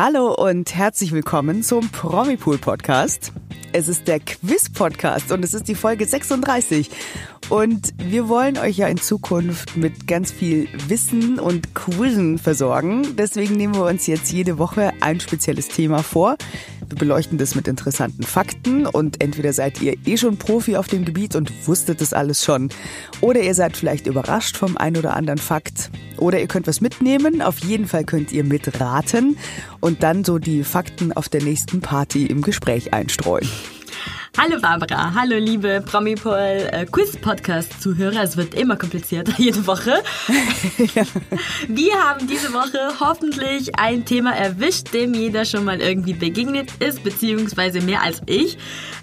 [0.00, 3.32] Hallo und herzlich willkommen zum Promipool Podcast.
[3.72, 6.88] Es ist der Quiz Podcast und es ist die Folge 36.
[7.48, 13.16] Und wir wollen euch ja in Zukunft mit ganz viel Wissen und Quizzen versorgen.
[13.16, 16.36] Deswegen nehmen wir uns jetzt jede Woche ein spezielles Thema vor.
[16.88, 21.04] Wir beleuchten das mit interessanten Fakten und entweder seid ihr eh schon Profi auf dem
[21.04, 22.70] Gebiet und wusstet das alles schon
[23.20, 27.42] oder ihr seid vielleicht überrascht vom ein oder anderen Fakt oder ihr könnt was mitnehmen.
[27.42, 29.36] Auf jeden Fall könnt ihr mitraten
[29.80, 33.48] und dann so die Fakten auf der nächsten Party im Gespräch einstreuen.
[34.40, 38.22] Hallo Barbara, hallo liebe Promipol äh, Quiz Podcast Zuhörer.
[38.22, 40.00] Es wird immer komplizierter jede Woche.
[40.94, 41.02] ja.
[41.68, 47.02] Wir haben diese Woche hoffentlich ein Thema erwischt, dem jeder schon mal irgendwie begegnet ist,
[47.02, 48.58] beziehungsweise mehr als ich.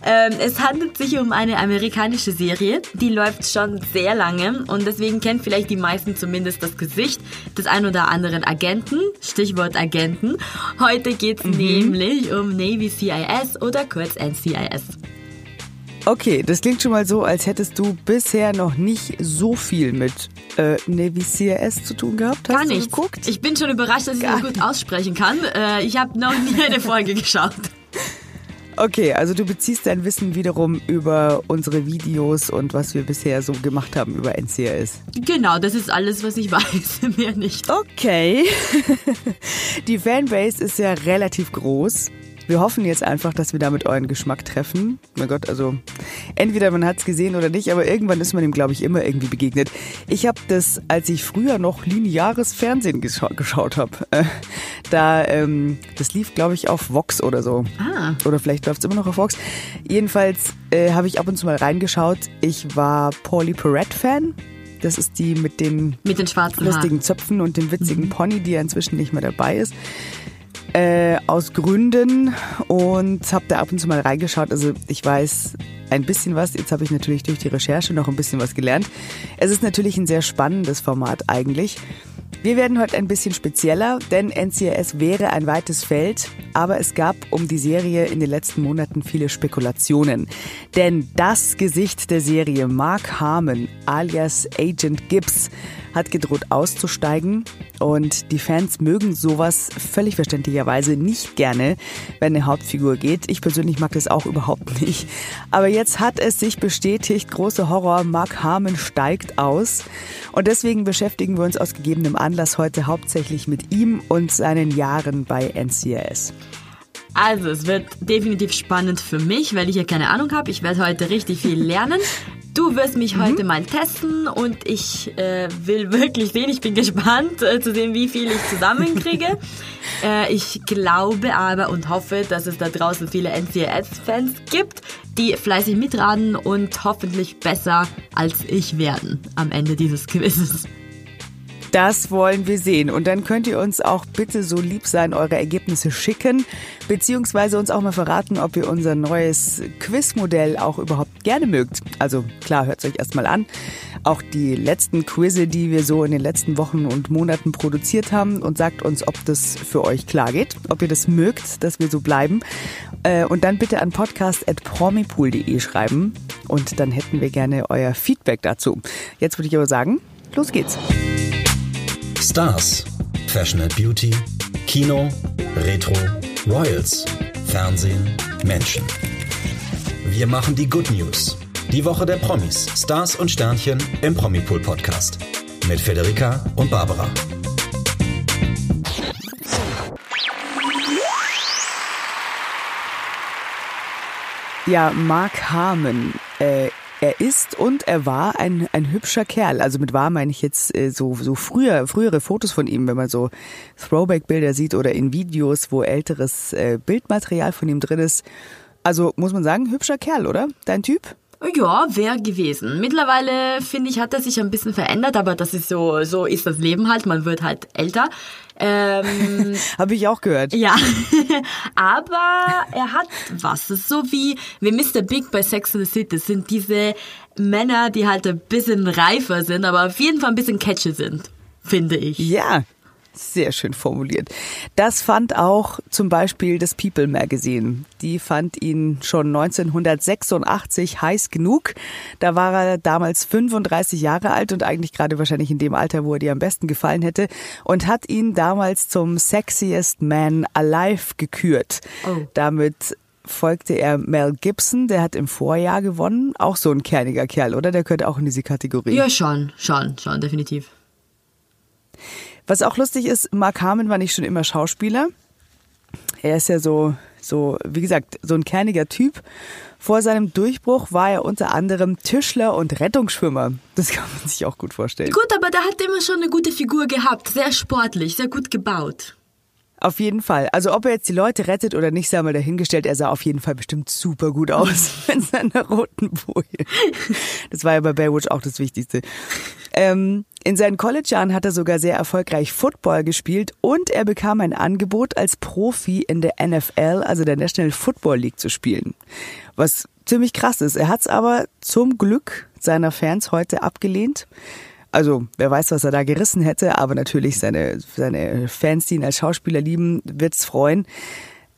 [0.06, 5.20] Ähm, es handelt sich um eine amerikanische Serie, die läuft schon sehr lange und deswegen
[5.20, 7.20] kennt vielleicht die meisten zumindest das Gesicht
[7.58, 9.02] des ein oder anderen Agenten.
[9.20, 10.38] Stichwort Agenten.
[10.80, 11.58] Heute geht's mhm.
[11.58, 14.98] nämlich um Navy CIS oder kurz NCIS.
[16.08, 20.30] Okay, das klingt schon mal so, als hättest du bisher noch nicht so viel mit
[20.56, 22.48] äh, Navy CRS zu tun gehabt.
[22.48, 22.92] Hast Gar nicht.
[22.92, 23.28] Geguckt?
[23.28, 25.40] Ich bin schon überrascht, dass ich Gar so gut aussprechen kann.
[25.44, 27.56] Äh, ich habe noch nie eine Folge geschaut.
[28.78, 33.54] Okay, also du beziehst dein Wissen wiederum über unsere Videos und was wir bisher so
[33.54, 35.00] gemacht haben über NCRS.
[35.16, 37.68] Genau, das ist alles, was ich weiß, mehr nicht.
[37.70, 38.44] Okay.
[39.88, 42.12] Die Fanbase ist ja relativ groß.
[42.48, 45.00] Wir hoffen jetzt einfach, dass wir damit euren Geschmack treffen.
[45.18, 45.76] Mein Gott, also
[46.36, 49.04] entweder man hat es gesehen oder nicht, aber irgendwann ist man ihm, glaube ich, immer
[49.04, 49.72] irgendwie begegnet.
[50.08, 54.24] Ich habe das, als ich früher noch lineares Fernsehen gescha geschaut habe, äh,
[54.92, 57.66] da, ähm, das lief, glaube ich, auf Vox oder so.
[57.80, 58.14] Ah.
[58.26, 59.38] Oder vielleicht läuft es immer noch auf Vox.
[59.90, 62.20] Jedenfalls äh, habe ich ab und zu mal reingeschaut.
[62.42, 64.36] Ich war Pauli Perrette-Fan.
[64.82, 68.10] Das ist die mit den, mit den schwarzen lustigen Zöpfen und dem witzigen mhm.
[68.10, 69.74] Pony, die ja inzwischen nicht mehr dabei ist
[70.74, 72.34] äh, aus Gründen
[72.68, 74.52] und habe da ab und zu mal reingeschaut.
[74.52, 75.54] Also ich weiß
[75.90, 76.54] ein bisschen was.
[76.54, 78.90] Jetzt habe ich natürlich durch die Recherche noch ein bisschen was gelernt.
[79.38, 81.78] Es ist natürlich ein sehr spannendes Format eigentlich.
[82.44, 87.16] Wir werden heute ein bisschen spezieller, denn NCIS wäre ein weites Feld, aber es gab
[87.32, 90.28] um die Serie in den letzten Monaten viele Spekulationen.
[90.76, 95.50] Denn das Gesicht der Serie, Mark Harmon alias Agent Gibbs,
[95.96, 97.46] hat gedroht auszusteigen
[97.80, 101.78] und die Fans mögen sowas völlig verständlicherweise nicht gerne,
[102.20, 103.32] wenn eine Hauptfigur geht.
[103.32, 105.08] Ich persönlich mag das auch überhaupt nicht.
[105.52, 109.86] Aber jetzt hat es sich bestätigt, große Horror, Mark Harmon steigt aus
[110.34, 115.26] und deswegen beschäftigen wir uns aus gegebenem Anlass heute hauptsächlich mit ihm und seinen Jahren
[115.26, 116.34] bei NCIS.
[117.16, 120.52] Also, es wird definitiv spannend für mich, weil ich ja keine Ahnung habe.
[120.52, 122.00] Ich werde heute richtig viel lernen.
[122.54, 123.24] Du wirst mich mhm.
[123.24, 127.94] heute mal testen und ich äh, will wirklich sehen, ich bin gespannt äh, zu sehen,
[127.94, 129.38] wie viel ich zusammenkriege.
[130.04, 134.82] äh, ich glaube aber und hoffe, dass es da draußen viele NCIS-Fans gibt,
[135.18, 140.66] die fleißig mitraten und hoffentlich besser als ich werden am Ende dieses Quizzes.
[141.76, 142.90] Das wollen wir sehen.
[142.90, 146.46] Und dann könnt ihr uns auch bitte so lieb sein, eure Ergebnisse schicken,
[146.88, 151.82] beziehungsweise uns auch mal verraten, ob ihr unser neues Quizmodell auch überhaupt gerne mögt.
[152.00, 153.46] Also klar, hört es euch erstmal an.
[154.04, 158.42] Auch die letzten Quizze, die wir so in den letzten Wochen und Monaten produziert haben
[158.42, 161.90] und sagt uns, ob das für euch klar geht, ob ihr das mögt, dass wir
[161.90, 162.40] so bleiben.
[163.04, 166.14] Äh, und dann bitte an podcast.promipool.de schreiben
[166.48, 168.80] und dann hätten wir gerne euer Feedback dazu.
[169.20, 170.00] Jetzt würde ich aber sagen,
[170.36, 170.78] los geht's.
[172.26, 172.84] Stars,
[173.28, 174.10] Fashion Beauty,
[174.66, 175.10] Kino,
[175.58, 175.94] Retro,
[176.48, 177.06] Royals,
[177.46, 178.84] Fernsehen, Menschen.
[180.08, 181.38] Wir machen die Good News.
[181.72, 185.20] Die Woche der Promis, Stars und Sternchen im Promipool Podcast.
[185.68, 187.08] Mit Federica und Barbara.
[194.66, 196.70] Ja, Mark Harmon äh,
[197.02, 199.62] er ist und er war ein, ein hübscher Kerl.
[199.62, 202.98] Also mit war meine ich jetzt äh, so, so früher, frühere Fotos von ihm, wenn
[202.98, 203.30] man so
[203.78, 208.24] Throwback-Bilder sieht oder in Videos, wo älteres äh, Bildmaterial von ihm drin ist.
[208.84, 210.48] Also muss man sagen, hübscher Kerl, oder?
[210.66, 211.16] Dein Typ?
[211.56, 212.80] Ja, wäre gewesen.
[212.80, 216.46] Mittlerweile, finde ich, hat er sich ein bisschen verändert, aber das ist so, so ist
[216.46, 217.06] das Leben halt.
[217.06, 218.10] Man wird halt älter.
[218.58, 220.54] Ähm, Habe ich auch gehört.
[220.54, 220.76] Ja,
[221.76, 223.68] aber er hat was.
[223.68, 225.02] So wie, wie Mr.
[225.02, 226.16] Big bei Sex and the City.
[226.16, 226.96] Das sind diese
[227.38, 231.30] Männer, die halt ein bisschen reifer sind, aber auf jeden Fall ein bisschen catchy sind,
[231.64, 232.18] finde ich.
[232.18, 232.64] Ja,
[233.16, 234.30] Sehr schön formuliert.
[234.76, 237.86] Das fand auch zum Beispiel das People Magazine.
[238.02, 241.74] Die fand ihn schon 1986 heiß genug.
[242.20, 246.14] Da war er damals 35 Jahre alt und eigentlich gerade wahrscheinlich in dem Alter, wo
[246.14, 247.28] er dir am besten gefallen hätte
[247.64, 251.82] und hat ihn damals zum Sexiest Man Alive gekürt.
[252.06, 252.28] Oh.
[252.34, 256.34] Damit folgte er Mel Gibson, der hat im Vorjahr gewonnen.
[256.38, 257.72] Auch so ein kerniger Kerl, oder?
[257.72, 258.96] Der gehört auch in diese Kategorie.
[258.96, 260.70] Ja, schon, schon, schon, definitiv.
[262.48, 265.08] Was auch lustig ist, Mark Harmon war nicht schon immer Schauspieler.
[266.22, 269.22] Er ist ja so, so, wie gesagt, so ein kerniger Typ.
[269.80, 273.54] Vor seinem Durchbruch war er unter anderem Tischler und Rettungsschwimmer.
[273.76, 275.12] Das kann man sich auch gut vorstellen.
[275.12, 277.30] Gut, aber der hat immer schon eine gute Figur gehabt.
[277.30, 279.16] Sehr sportlich, sehr gut gebaut.
[279.80, 280.48] Auf jeden Fall.
[280.52, 282.86] Also ob er jetzt die Leute rettet oder nicht, sei mal dahingestellt.
[282.86, 286.66] Er sah auf jeden Fall bestimmt super gut aus mit seiner roten Boje.
[287.52, 289.02] Das war ja bei Baywatch auch das Wichtigste.
[289.74, 294.54] Ähm, in seinen College-Jahren hat er sogar sehr erfolgreich Football gespielt und er bekam ein
[294.54, 298.94] Angebot, als Profi in der NFL, also der National Football League, zu spielen.
[299.56, 300.76] Was ziemlich krass ist.
[300.76, 304.28] Er hat es aber zum Glück seiner Fans heute abgelehnt.
[304.92, 309.04] Also, wer weiß, was er da gerissen hätte, aber natürlich seine, seine Fans, die ihn
[309.04, 310.86] als Schauspieler lieben, wird's freuen.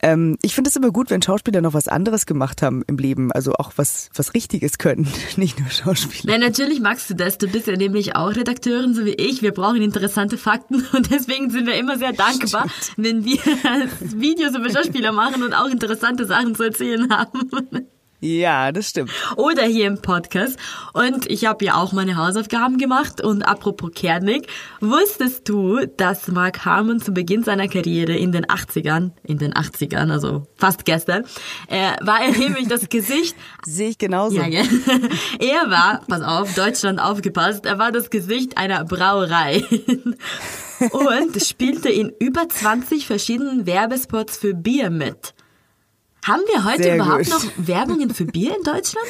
[0.01, 3.31] Ähm, ich finde es immer gut, wenn Schauspieler noch was anderes gemacht haben im Leben,
[3.31, 5.07] also auch was, was Richtiges können,
[5.37, 6.33] nicht nur Schauspieler.
[6.33, 7.37] Nein, natürlich magst du das.
[7.37, 9.41] Du bist ja nämlich auch Redakteurin, so wie ich.
[9.41, 13.07] Wir brauchen interessante Fakten und deswegen sind wir immer sehr dankbar, Stimmt.
[13.07, 13.39] wenn wir
[13.99, 17.49] Videos über Schauspieler machen und auch interessante Sachen zu erzählen haben.
[18.19, 19.11] Ja, das stimmt.
[19.35, 20.57] Oder hier im Podcast.
[20.93, 23.21] Und ich habe ja auch meine Hausaufgaben gemacht.
[23.21, 24.47] Und apropos Kernig,
[24.81, 30.11] wusstest du, dass Mark Harmon zu Beginn seiner Karriere in den 80ern, in den 80ern,
[30.11, 31.25] also fast gestern,
[31.67, 33.35] äh, war er nämlich das Gesicht.
[33.63, 34.37] Sehe ich genauso.
[34.37, 34.63] Ja, ja.
[35.39, 39.63] Er war, pass auf, Deutschland aufgepasst, er war das Gesicht einer Brauerei.
[40.91, 45.33] und spielte in über 20 verschiedenen Werbespots für Bier mit.
[46.27, 47.33] Haben wir heute Sehr überhaupt gut.
[47.33, 49.07] noch Werbungen für Bier in Deutschland?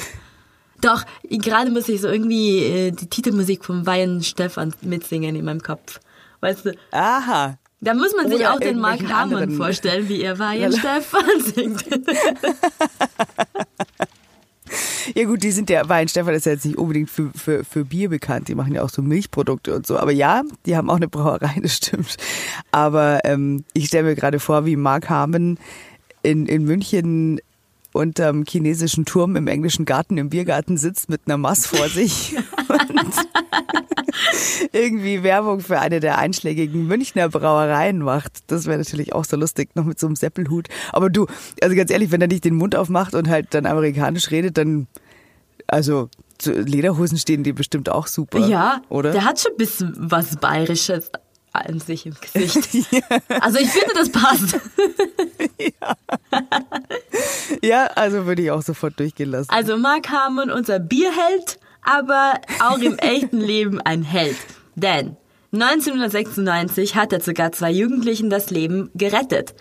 [0.82, 5.64] Doch, gerade muss ich so irgendwie äh, die Titelmusik vom Wein Stefan mitsingen in meinem
[5.64, 6.00] Kopf.
[6.42, 6.74] Weißt du?
[6.92, 7.58] Aha.
[7.82, 11.86] Da muss man sich Oder auch den Mark Harmon vorstellen, wie er Wein Stefan singt.
[15.16, 17.86] Ja gut, die sind ja, Wein Stefan ist ja jetzt nicht unbedingt für, für, für
[17.86, 19.98] Bier bekannt, die machen ja auch so Milchprodukte und so.
[19.98, 22.18] Aber ja, die haben auch eine Brauerei, das stimmt.
[22.72, 25.58] Aber ähm, ich stelle mir gerade vor, wie Mark Harmon
[26.28, 27.40] in, in München
[27.94, 32.36] unterm chinesischen Turm im englischen Garten im Biergarten sitzt mit einer Mass vor sich
[32.68, 33.14] und
[34.74, 38.40] irgendwie Werbung für eine der einschlägigen Münchner Brauereien macht.
[38.48, 40.68] Das wäre natürlich auch so lustig, noch mit so einem Seppelhut.
[40.92, 41.28] Aber du,
[41.62, 44.88] also ganz ehrlich, wenn er nicht den Mund aufmacht und halt dann amerikanisch redet, dann,
[45.66, 46.10] also
[46.44, 48.46] Lederhosen stehen die bestimmt auch super.
[48.48, 49.12] Ja, oder?
[49.12, 51.10] Der hat schon ein bisschen was Bayerisches
[51.58, 52.92] an sich im Gesicht.
[52.92, 53.02] ja.
[53.42, 54.58] Also ich finde, das passt.
[55.60, 55.96] ja.
[57.62, 59.50] ja, also würde ich auch sofort durchgehen lassen.
[59.50, 64.38] Also Mark Harmon, unser Bierheld, aber auch im echten Leben ein Held.
[64.76, 65.18] Denn
[65.54, 69.56] 1996 hat er sogar zwei Jugendlichen das Leben gerettet.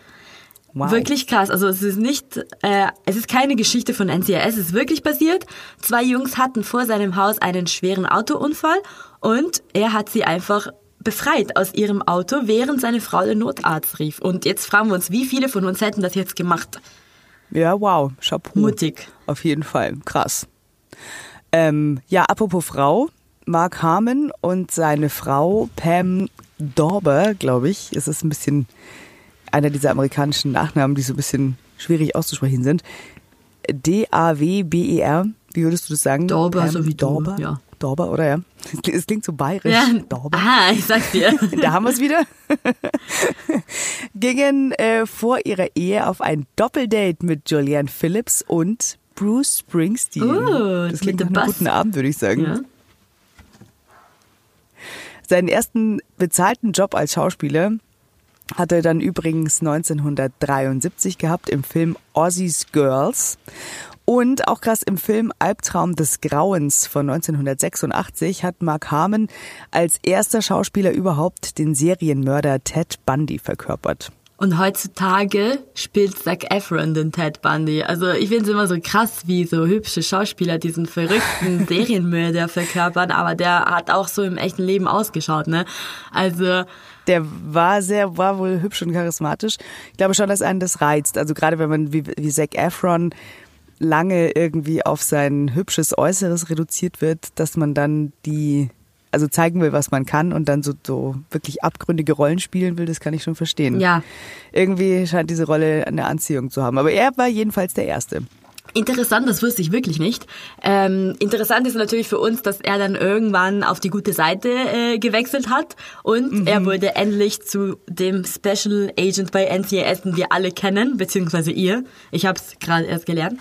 [0.75, 0.91] Wow.
[0.91, 1.51] Wirklich krass.
[1.51, 5.47] Also es ist nicht, äh, es ist keine Geschichte von NCIS, es ist wirklich passiert.
[5.81, 8.77] Zwei Jungs hatten vor seinem Haus einen schweren Autounfall
[9.21, 10.69] und er hat sie einfach
[11.01, 14.19] befreit aus ihrem Auto, während seine Frau den Notarzt rief.
[14.19, 16.81] Und jetzt fragen wir uns, wie viele von uns hätten das jetzt gemacht?
[17.51, 18.59] Ja, wow, Chapeau.
[18.59, 19.09] Mutig.
[19.27, 20.47] Auf jeden Fall, krass.
[21.53, 23.09] Ähm, ja, apropos Frau,
[23.47, 26.29] Mark Harmon und seine Frau Pam
[26.59, 28.67] Dorber, glaube ich, es ist ein bisschen
[29.53, 32.83] einer dieser amerikanischen Nachnamen, die so ein bisschen schwierig auszusprechen sind.
[33.71, 36.29] D-A-W-B-E-R, wie würdest du das sagen?
[36.29, 37.61] Dorber, Pam so wie Dorber, ja.
[37.79, 38.39] Dorber, oder ja?
[38.93, 39.73] Es klingt so bayerisch.
[39.73, 39.87] Ja.
[40.09, 40.39] Dorber.
[40.39, 41.33] Ah, ich sag's dir.
[41.61, 42.25] da haben wir es wieder.
[44.15, 50.25] Gingen äh, vor ihrer Ehe auf ein Doppeldate mit Julianne Phillips und Bruce Springsteen.
[50.25, 52.43] Uh, das klingt nach einem guten Abend, würde ich sagen.
[52.43, 52.61] Ja.
[55.29, 57.73] Seinen ersten bezahlten Job als Schauspieler
[58.55, 63.39] hat er dann übrigens 1973 gehabt im Film Aussie's Girls.
[64.07, 69.27] Und auch krass im Film Albtraum des Grauens von 1986 hat Mark Harmon
[69.73, 74.13] als erster Schauspieler überhaupt den Serienmörder Ted Bundy verkörpert.
[74.39, 77.83] Und heutzutage spielt Zac Efron den Ted Bundy.
[77.83, 83.11] Also ich finde es immer so krass, wie so hübsche Schauspieler diesen verrückten Serienmörder verkörpern,
[83.11, 85.65] aber der hat auch so im echten Leben ausgeschaut, ne?
[86.13, 86.63] Also
[87.09, 89.57] der war sehr, war wohl hübsch und charismatisch.
[89.91, 91.19] Ich glaube schon, dass einen das reizt.
[91.19, 93.11] Also gerade wenn man wie, wie Zac Efron
[93.79, 98.71] lange irgendwie auf sein hübsches Äußeres reduziert wird, dass man dann die
[99.13, 102.85] also zeigen will, was man kann und dann so, so wirklich abgründige Rollen spielen will,
[102.85, 103.81] das kann ich schon verstehen.
[103.81, 104.03] Ja.
[104.53, 106.77] Irgendwie scheint diese Rolle eine Anziehung zu haben.
[106.77, 108.25] Aber er war jedenfalls der Erste.
[108.75, 110.27] Interessant, das wusste ich wirklich nicht.
[110.63, 114.99] Ähm, interessant ist natürlich für uns, dass er dann irgendwann auf die gute Seite äh,
[114.99, 116.47] gewechselt hat und mhm.
[116.47, 121.85] er wurde endlich zu dem Special Agent bei NCIS, den wir alle kennen, beziehungsweise ihr.
[122.11, 123.41] Ich habe es gerade erst gelernt.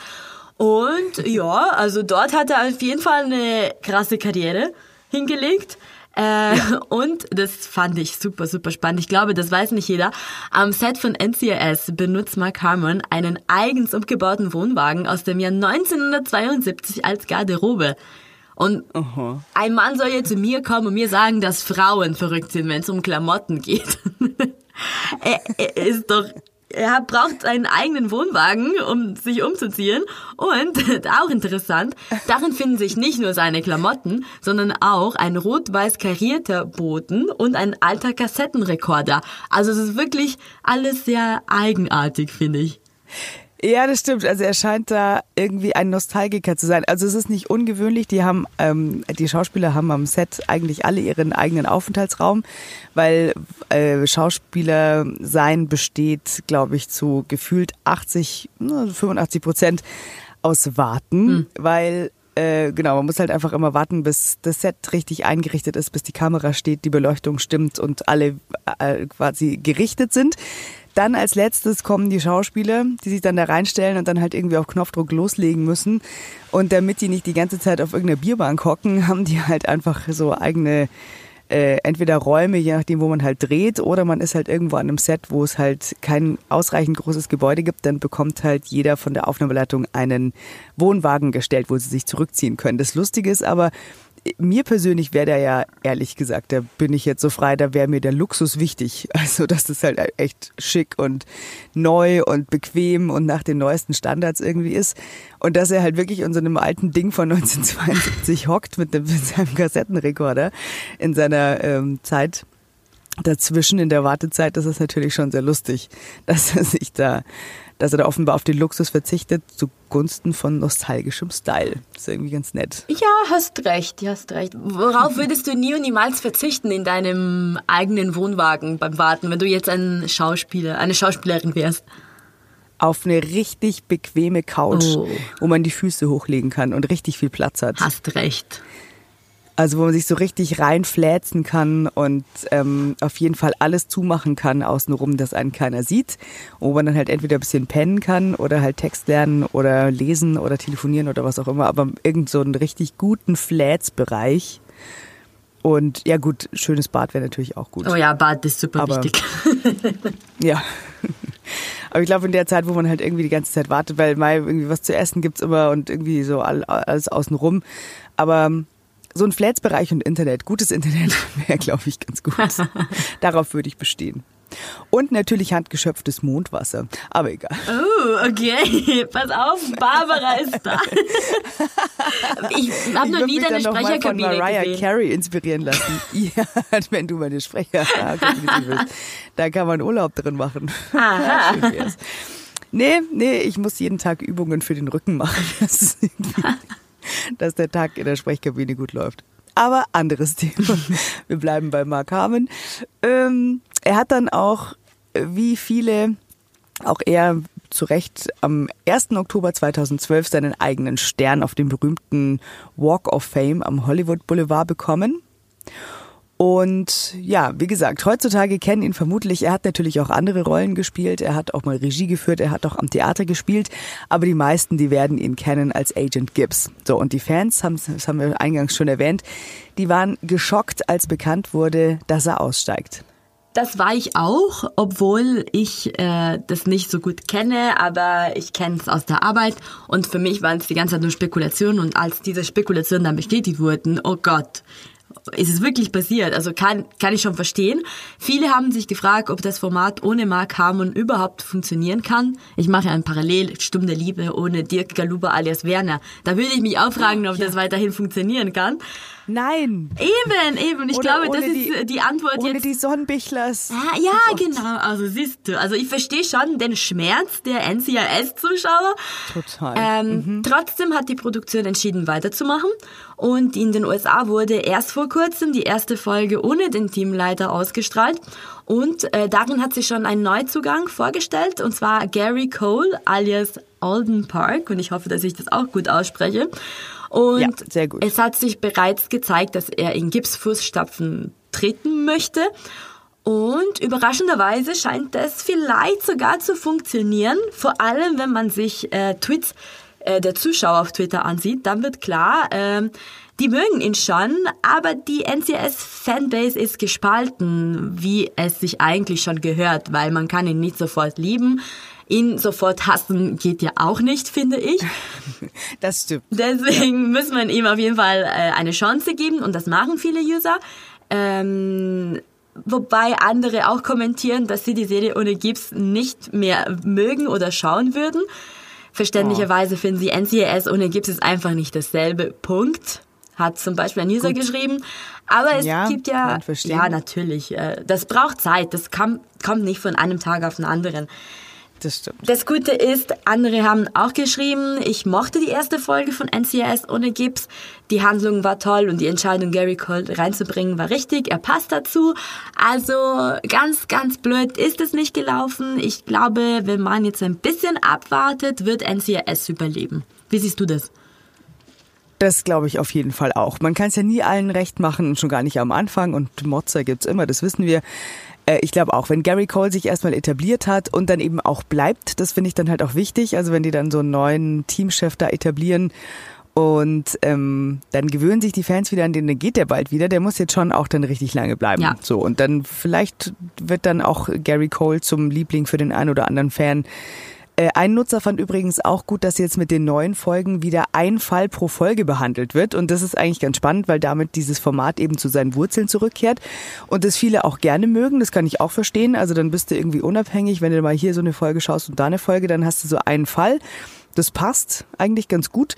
[0.58, 4.72] Und ja, also dort hat er auf jeden Fall eine krasse Karriere
[5.10, 5.77] hingelegt.
[6.17, 6.79] Äh, ja.
[6.89, 9.00] Und das fand ich super, super spannend.
[9.00, 10.12] Ich glaube, das weiß nicht jeder.
[10.51, 17.05] Am Set von NCIS benutzt Mark Harmon einen eigens umgebauten Wohnwagen aus dem Jahr 1972
[17.05, 17.95] als Garderobe.
[18.55, 19.43] Und Aha.
[19.53, 22.79] ein Mann soll jetzt zu mir kommen und mir sagen, dass Frauen verrückt sind, wenn
[22.79, 24.00] es um Klamotten geht.
[25.75, 26.25] ist doch
[26.75, 30.03] er braucht einen eigenen Wohnwagen, um sich umzuziehen.
[30.38, 31.96] Und auch interessant,
[32.27, 37.75] darin finden sich nicht nur seine Klamotten, sondern auch ein rot-weiß karierter Boden und ein
[37.82, 39.22] alter Kassettenrekorder.
[39.50, 42.82] Also es ist wirklich alles sehr eigenartig, finde ich.
[43.65, 44.24] Ja, das stimmt.
[44.25, 46.84] Also er scheint da irgendwie ein Nostalgiker zu sein.
[46.86, 48.05] Also es ist nicht ungewöhnlich.
[48.05, 52.43] Die haben, ähm, die Schauspieler haben am Set eigentlich alle ihren eigenen Aufenthaltsraum,
[52.93, 53.34] weil
[53.69, 59.84] äh, Schauspieler sein besteht, glaube ich, zu gefühlt 80, 85 Prozent
[60.43, 61.48] aus Warten, mhm.
[61.57, 65.91] weil äh, genau, man muss halt einfach immer warten, bis das Set richtig eingerichtet ist,
[65.91, 68.36] bis die Kamera steht, die Beleuchtung stimmt und alle
[68.77, 70.36] äh, quasi gerichtet sind.
[70.95, 74.57] Dann als letztes kommen die Schauspieler, die sich dann da reinstellen und dann halt irgendwie
[74.57, 76.01] auf Knopfdruck loslegen müssen.
[76.51, 80.07] Und damit die nicht die ganze Zeit auf irgendeiner Bierbank hocken, haben die halt einfach
[80.07, 80.87] so eigene
[81.49, 84.87] äh, entweder Räume, je nachdem, wo man halt dreht, oder man ist halt irgendwo an
[84.87, 89.13] einem Set, wo es halt kein ausreichend großes Gebäude gibt, dann bekommt halt jeder von
[89.13, 90.33] der Aufnahmeleitung einen
[90.75, 92.77] Wohnwagen gestellt, wo sie sich zurückziehen können.
[92.77, 93.69] Das Lustige ist aber,
[94.38, 97.88] mir persönlich wäre der ja, ehrlich gesagt, da bin ich jetzt so frei, da wäre
[97.88, 99.08] mir der Luxus wichtig.
[99.25, 101.25] Also, dass das halt echt schick und
[101.74, 104.96] neu und bequem und nach den neuesten Standards irgendwie ist.
[105.39, 109.08] Und dass er halt wirklich in so einem alten Ding von 1972 hockt mit, mit
[109.08, 110.51] seinem Kassettenrekorder
[111.00, 112.46] in seiner ähm, Zeit
[113.24, 115.89] dazwischen in der Wartezeit, das ist natürlich schon sehr lustig,
[116.25, 117.24] dass er sich da
[117.77, 121.82] dass er da offenbar auf den Luxus verzichtet zugunsten von nostalgischem Style.
[121.94, 122.86] Das ist irgendwie ganz nett.
[122.88, 124.53] Ja, hast recht, hast recht.
[124.58, 129.46] Worauf würdest du nie und niemals verzichten in deinem eigenen Wohnwagen beim Warten, wenn du
[129.46, 131.84] jetzt ein Schauspieler, eine Schauspielerin wärst?
[132.77, 135.08] Auf eine richtig bequeme Couch, oh.
[135.39, 137.79] wo man die Füße hochlegen kann und richtig viel Platz hat.
[137.79, 138.62] Hast recht.
[139.57, 144.35] Also wo man sich so richtig reinfläzen kann und ähm, auf jeden Fall alles zumachen
[144.35, 146.17] kann außenrum, dass einen keiner sieht.
[146.59, 150.38] Wo man dann halt entweder ein bisschen pennen kann oder halt Text lernen oder lesen
[150.38, 151.67] oder telefonieren oder was auch immer.
[151.67, 154.59] Aber irgend so einen richtig guten Flätsbereich.
[155.62, 157.88] Und ja gut, schönes Bad wäre natürlich auch gut.
[157.89, 159.24] Oh ja, Bad ist super Aber, wichtig.
[160.39, 160.62] ja.
[161.89, 164.15] Aber ich glaube, in der Zeit, wo man halt irgendwie die ganze Zeit wartet, weil
[164.15, 167.63] mal irgendwie was zu essen gibt's immer und irgendwie so alles außenrum.
[168.15, 168.51] Aber
[169.15, 171.15] so ein Flats-Bereich und Internet, gutes Internet
[171.48, 172.36] wäre, glaube ich, ganz gut.
[173.22, 174.24] Darauf würde ich bestehen.
[174.89, 176.88] Und natürlich handgeschöpftes Mondwasser.
[177.10, 177.57] Aber egal.
[177.67, 179.05] Oh, okay.
[179.12, 180.79] Pass auf, Barbara ist da.
[182.51, 184.79] ich habe noch nie deine Sprecherkabine von Mariah gesehen.
[184.79, 186.01] Carey inspirieren lassen.
[186.13, 186.45] ja,
[186.89, 188.93] wenn du meine Sprecherkabine willst.
[189.36, 190.72] Da kann man Urlaub drin machen.
[190.93, 191.55] Aha.
[192.72, 195.43] nee, nee, ich muss jeden Tag Übungen für den Rücken machen.
[195.60, 196.43] Das ist irgendwie
[197.38, 199.24] dass der Tag in der Sprechkabine gut läuft.
[199.55, 200.77] Aber anderes Thema.
[201.27, 202.50] Wir bleiben bei Mark Harmon.
[203.01, 204.74] Ähm, er hat dann auch,
[205.13, 206.15] wie viele,
[206.83, 209.12] auch er zu Recht am 1.
[209.12, 212.39] Oktober 2012 seinen eigenen Stern auf dem berühmten
[212.75, 215.21] Walk of Fame am Hollywood Boulevard bekommen.
[216.38, 219.44] Und ja, wie gesagt, heutzutage kennen ihn vermutlich.
[219.44, 221.22] Er hat natürlich auch andere Rollen gespielt.
[221.22, 222.42] Er hat auch mal Regie geführt.
[222.42, 223.70] Er hat auch am Theater gespielt.
[224.10, 226.72] Aber die meisten, die werden ihn kennen als Agent Gibbs.
[226.86, 229.24] So, und die Fans, haben, das haben wir eingangs schon erwähnt,
[229.77, 233.06] die waren geschockt, als bekannt wurde, dass er aussteigt.
[233.54, 238.75] Das war ich auch, obwohl ich äh, das nicht so gut kenne, aber ich kenne
[238.82, 239.56] es aus der Arbeit
[239.88, 243.15] und für mich waren es die ganze Zeit nur Spekulationen und als diese Spekulationen dann
[243.15, 244.63] bestätigt wurden, oh Gott,
[245.34, 246.34] ist es wirklich passiert.
[246.34, 247.82] Also kann, kann ich schon verstehen.
[248.20, 252.38] Viele haben sich gefragt, ob das Format ohne Mark Harmon überhaupt funktionieren kann.
[252.55, 256.00] Ich mache ein Parallel Stunde Liebe ohne Dirk Galuba alias Werner.
[256.24, 257.46] Da würde ich mich auch fragen, ob ja.
[257.46, 258.77] das weiterhin funktionieren kann.
[259.27, 259.89] Nein.
[260.00, 260.89] Eben, eben.
[260.89, 262.65] Ich glaube, das die, ist die Antwort ohne jetzt.
[262.65, 263.72] die Sonnenbichlers.
[263.72, 264.77] Ah, ja, oh genau.
[264.77, 265.60] Also siehst du.
[265.60, 268.96] Also ich verstehe schon den Schmerz der NCIS-Zuschauer.
[269.34, 269.75] Total.
[269.77, 270.44] Ähm, mhm.
[270.44, 272.70] Trotzdem hat die Produktion entschieden, weiterzumachen.
[273.15, 278.20] Und in den USA wurde erst vor kurzem die erste Folge ohne den Teamleiter ausgestrahlt
[278.65, 284.27] und äh, darin hat sich schon ein Neuzugang vorgestellt und zwar Gary Cole alias Alden
[284.27, 286.50] Park und ich hoffe, dass ich das auch gut ausspreche.
[287.15, 288.03] Und Ja, sehr gut.
[288.03, 292.41] es hat sich bereits gezeigt, dass er in Gibbs Fußstapfen treten möchte.
[293.24, 299.55] Und überraschenderweise scheint es vielleicht sogar zu funktionieren, vor allem wenn man sich äh, Tweets
[300.01, 302.91] äh, der Zuschauer auf Twitter ansieht, dann wird klar, ähm,
[303.39, 309.91] die mögen ihn schon, aber die NCS-Fanbase ist gespalten, wie es sich eigentlich schon gehört,
[309.91, 311.62] weil man kann ihn nicht sofort lieben.
[312.07, 314.81] Ihn sofort hassen geht ja auch nicht, finde ich.
[315.79, 316.24] Das stimmt.
[316.29, 320.19] Deswegen muss man ihm auf jeden Fall äh, eine Chance geben und das machen viele
[320.21, 320.57] User.
[321.09, 322.21] Ähm,
[322.63, 327.95] wobei andere auch kommentieren, dass sie die Serie ohne Gibbs nicht mehr mögen oder schauen
[327.95, 328.21] würden.
[328.91, 332.33] Verständlicherweise finden sie NCIS ohne Gibbs ist einfach nicht dasselbe.
[332.41, 333.01] Punkt.
[333.35, 334.81] Hat zum Beispiel ein User geschrieben.
[335.27, 338.74] Aber es Ja, gibt kann ja, ja natürlich, äh, das braucht Zeit.
[338.74, 341.07] Das kam, kommt nicht von einem Tag auf den anderen.
[341.86, 342.27] Das stimmt.
[342.27, 347.12] Das Gute ist, andere haben auch geschrieben, ich mochte die erste Folge von NCIS ohne
[347.12, 347.48] Gibbs.
[347.92, 351.30] Die Handlung war toll und die Entscheidung, Gary Cole reinzubringen, war richtig.
[351.30, 352.15] Er passt dazu.
[352.56, 352.94] Also
[353.48, 355.77] ganz, ganz blöd ist es nicht gelaufen.
[355.77, 360.04] Ich glaube, wenn man jetzt ein bisschen abwartet, wird NCIS überleben.
[360.32, 360.89] Wie siehst du das?
[362.18, 363.60] Das glaube ich auf jeden Fall auch.
[363.60, 366.48] Man kann es ja nie allen recht machen und schon gar nicht am Anfang und
[366.48, 367.84] Motzer gibt's immer, das wissen wir.
[368.45, 371.63] Äh, Ich glaube auch, wenn Gary Cole sich erstmal etabliert hat und dann eben auch
[371.63, 373.37] bleibt, das finde ich dann halt auch wichtig.
[373.37, 375.91] Also wenn die dann so einen neuen Teamchef da etablieren
[376.53, 380.07] und ähm, dann gewöhnen sich die Fans wieder an den, dann geht der bald wieder.
[380.07, 381.81] Der muss jetzt schon auch dann richtig lange bleiben.
[381.81, 381.95] Ja.
[382.01, 386.27] So und dann vielleicht wird dann auch Gary Cole zum Liebling für den einen oder
[386.27, 386.85] anderen Fan.
[387.57, 391.19] Äh, Ein Nutzer fand übrigens auch gut, dass jetzt mit den neuen Folgen wieder ein
[391.19, 392.75] Fall pro Folge behandelt wird.
[392.75, 396.39] Und das ist eigentlich ganz spannend, weil damit dieses Format eben zu seinen Wurzeln zurückkehrt.
[396.88, 399.15] Und das viele auch gerne mögen, das kann ich auch verstehen.
[399.15, 402.00] Also dann bist du irgendwie unabhängig, wenn du mal hier so eine Folge schaust und
[402.00, 403.59] da eine Folge, dann hast du so einen Fall.
[404.15, 405.75] Das passt eigentlich ganz gut.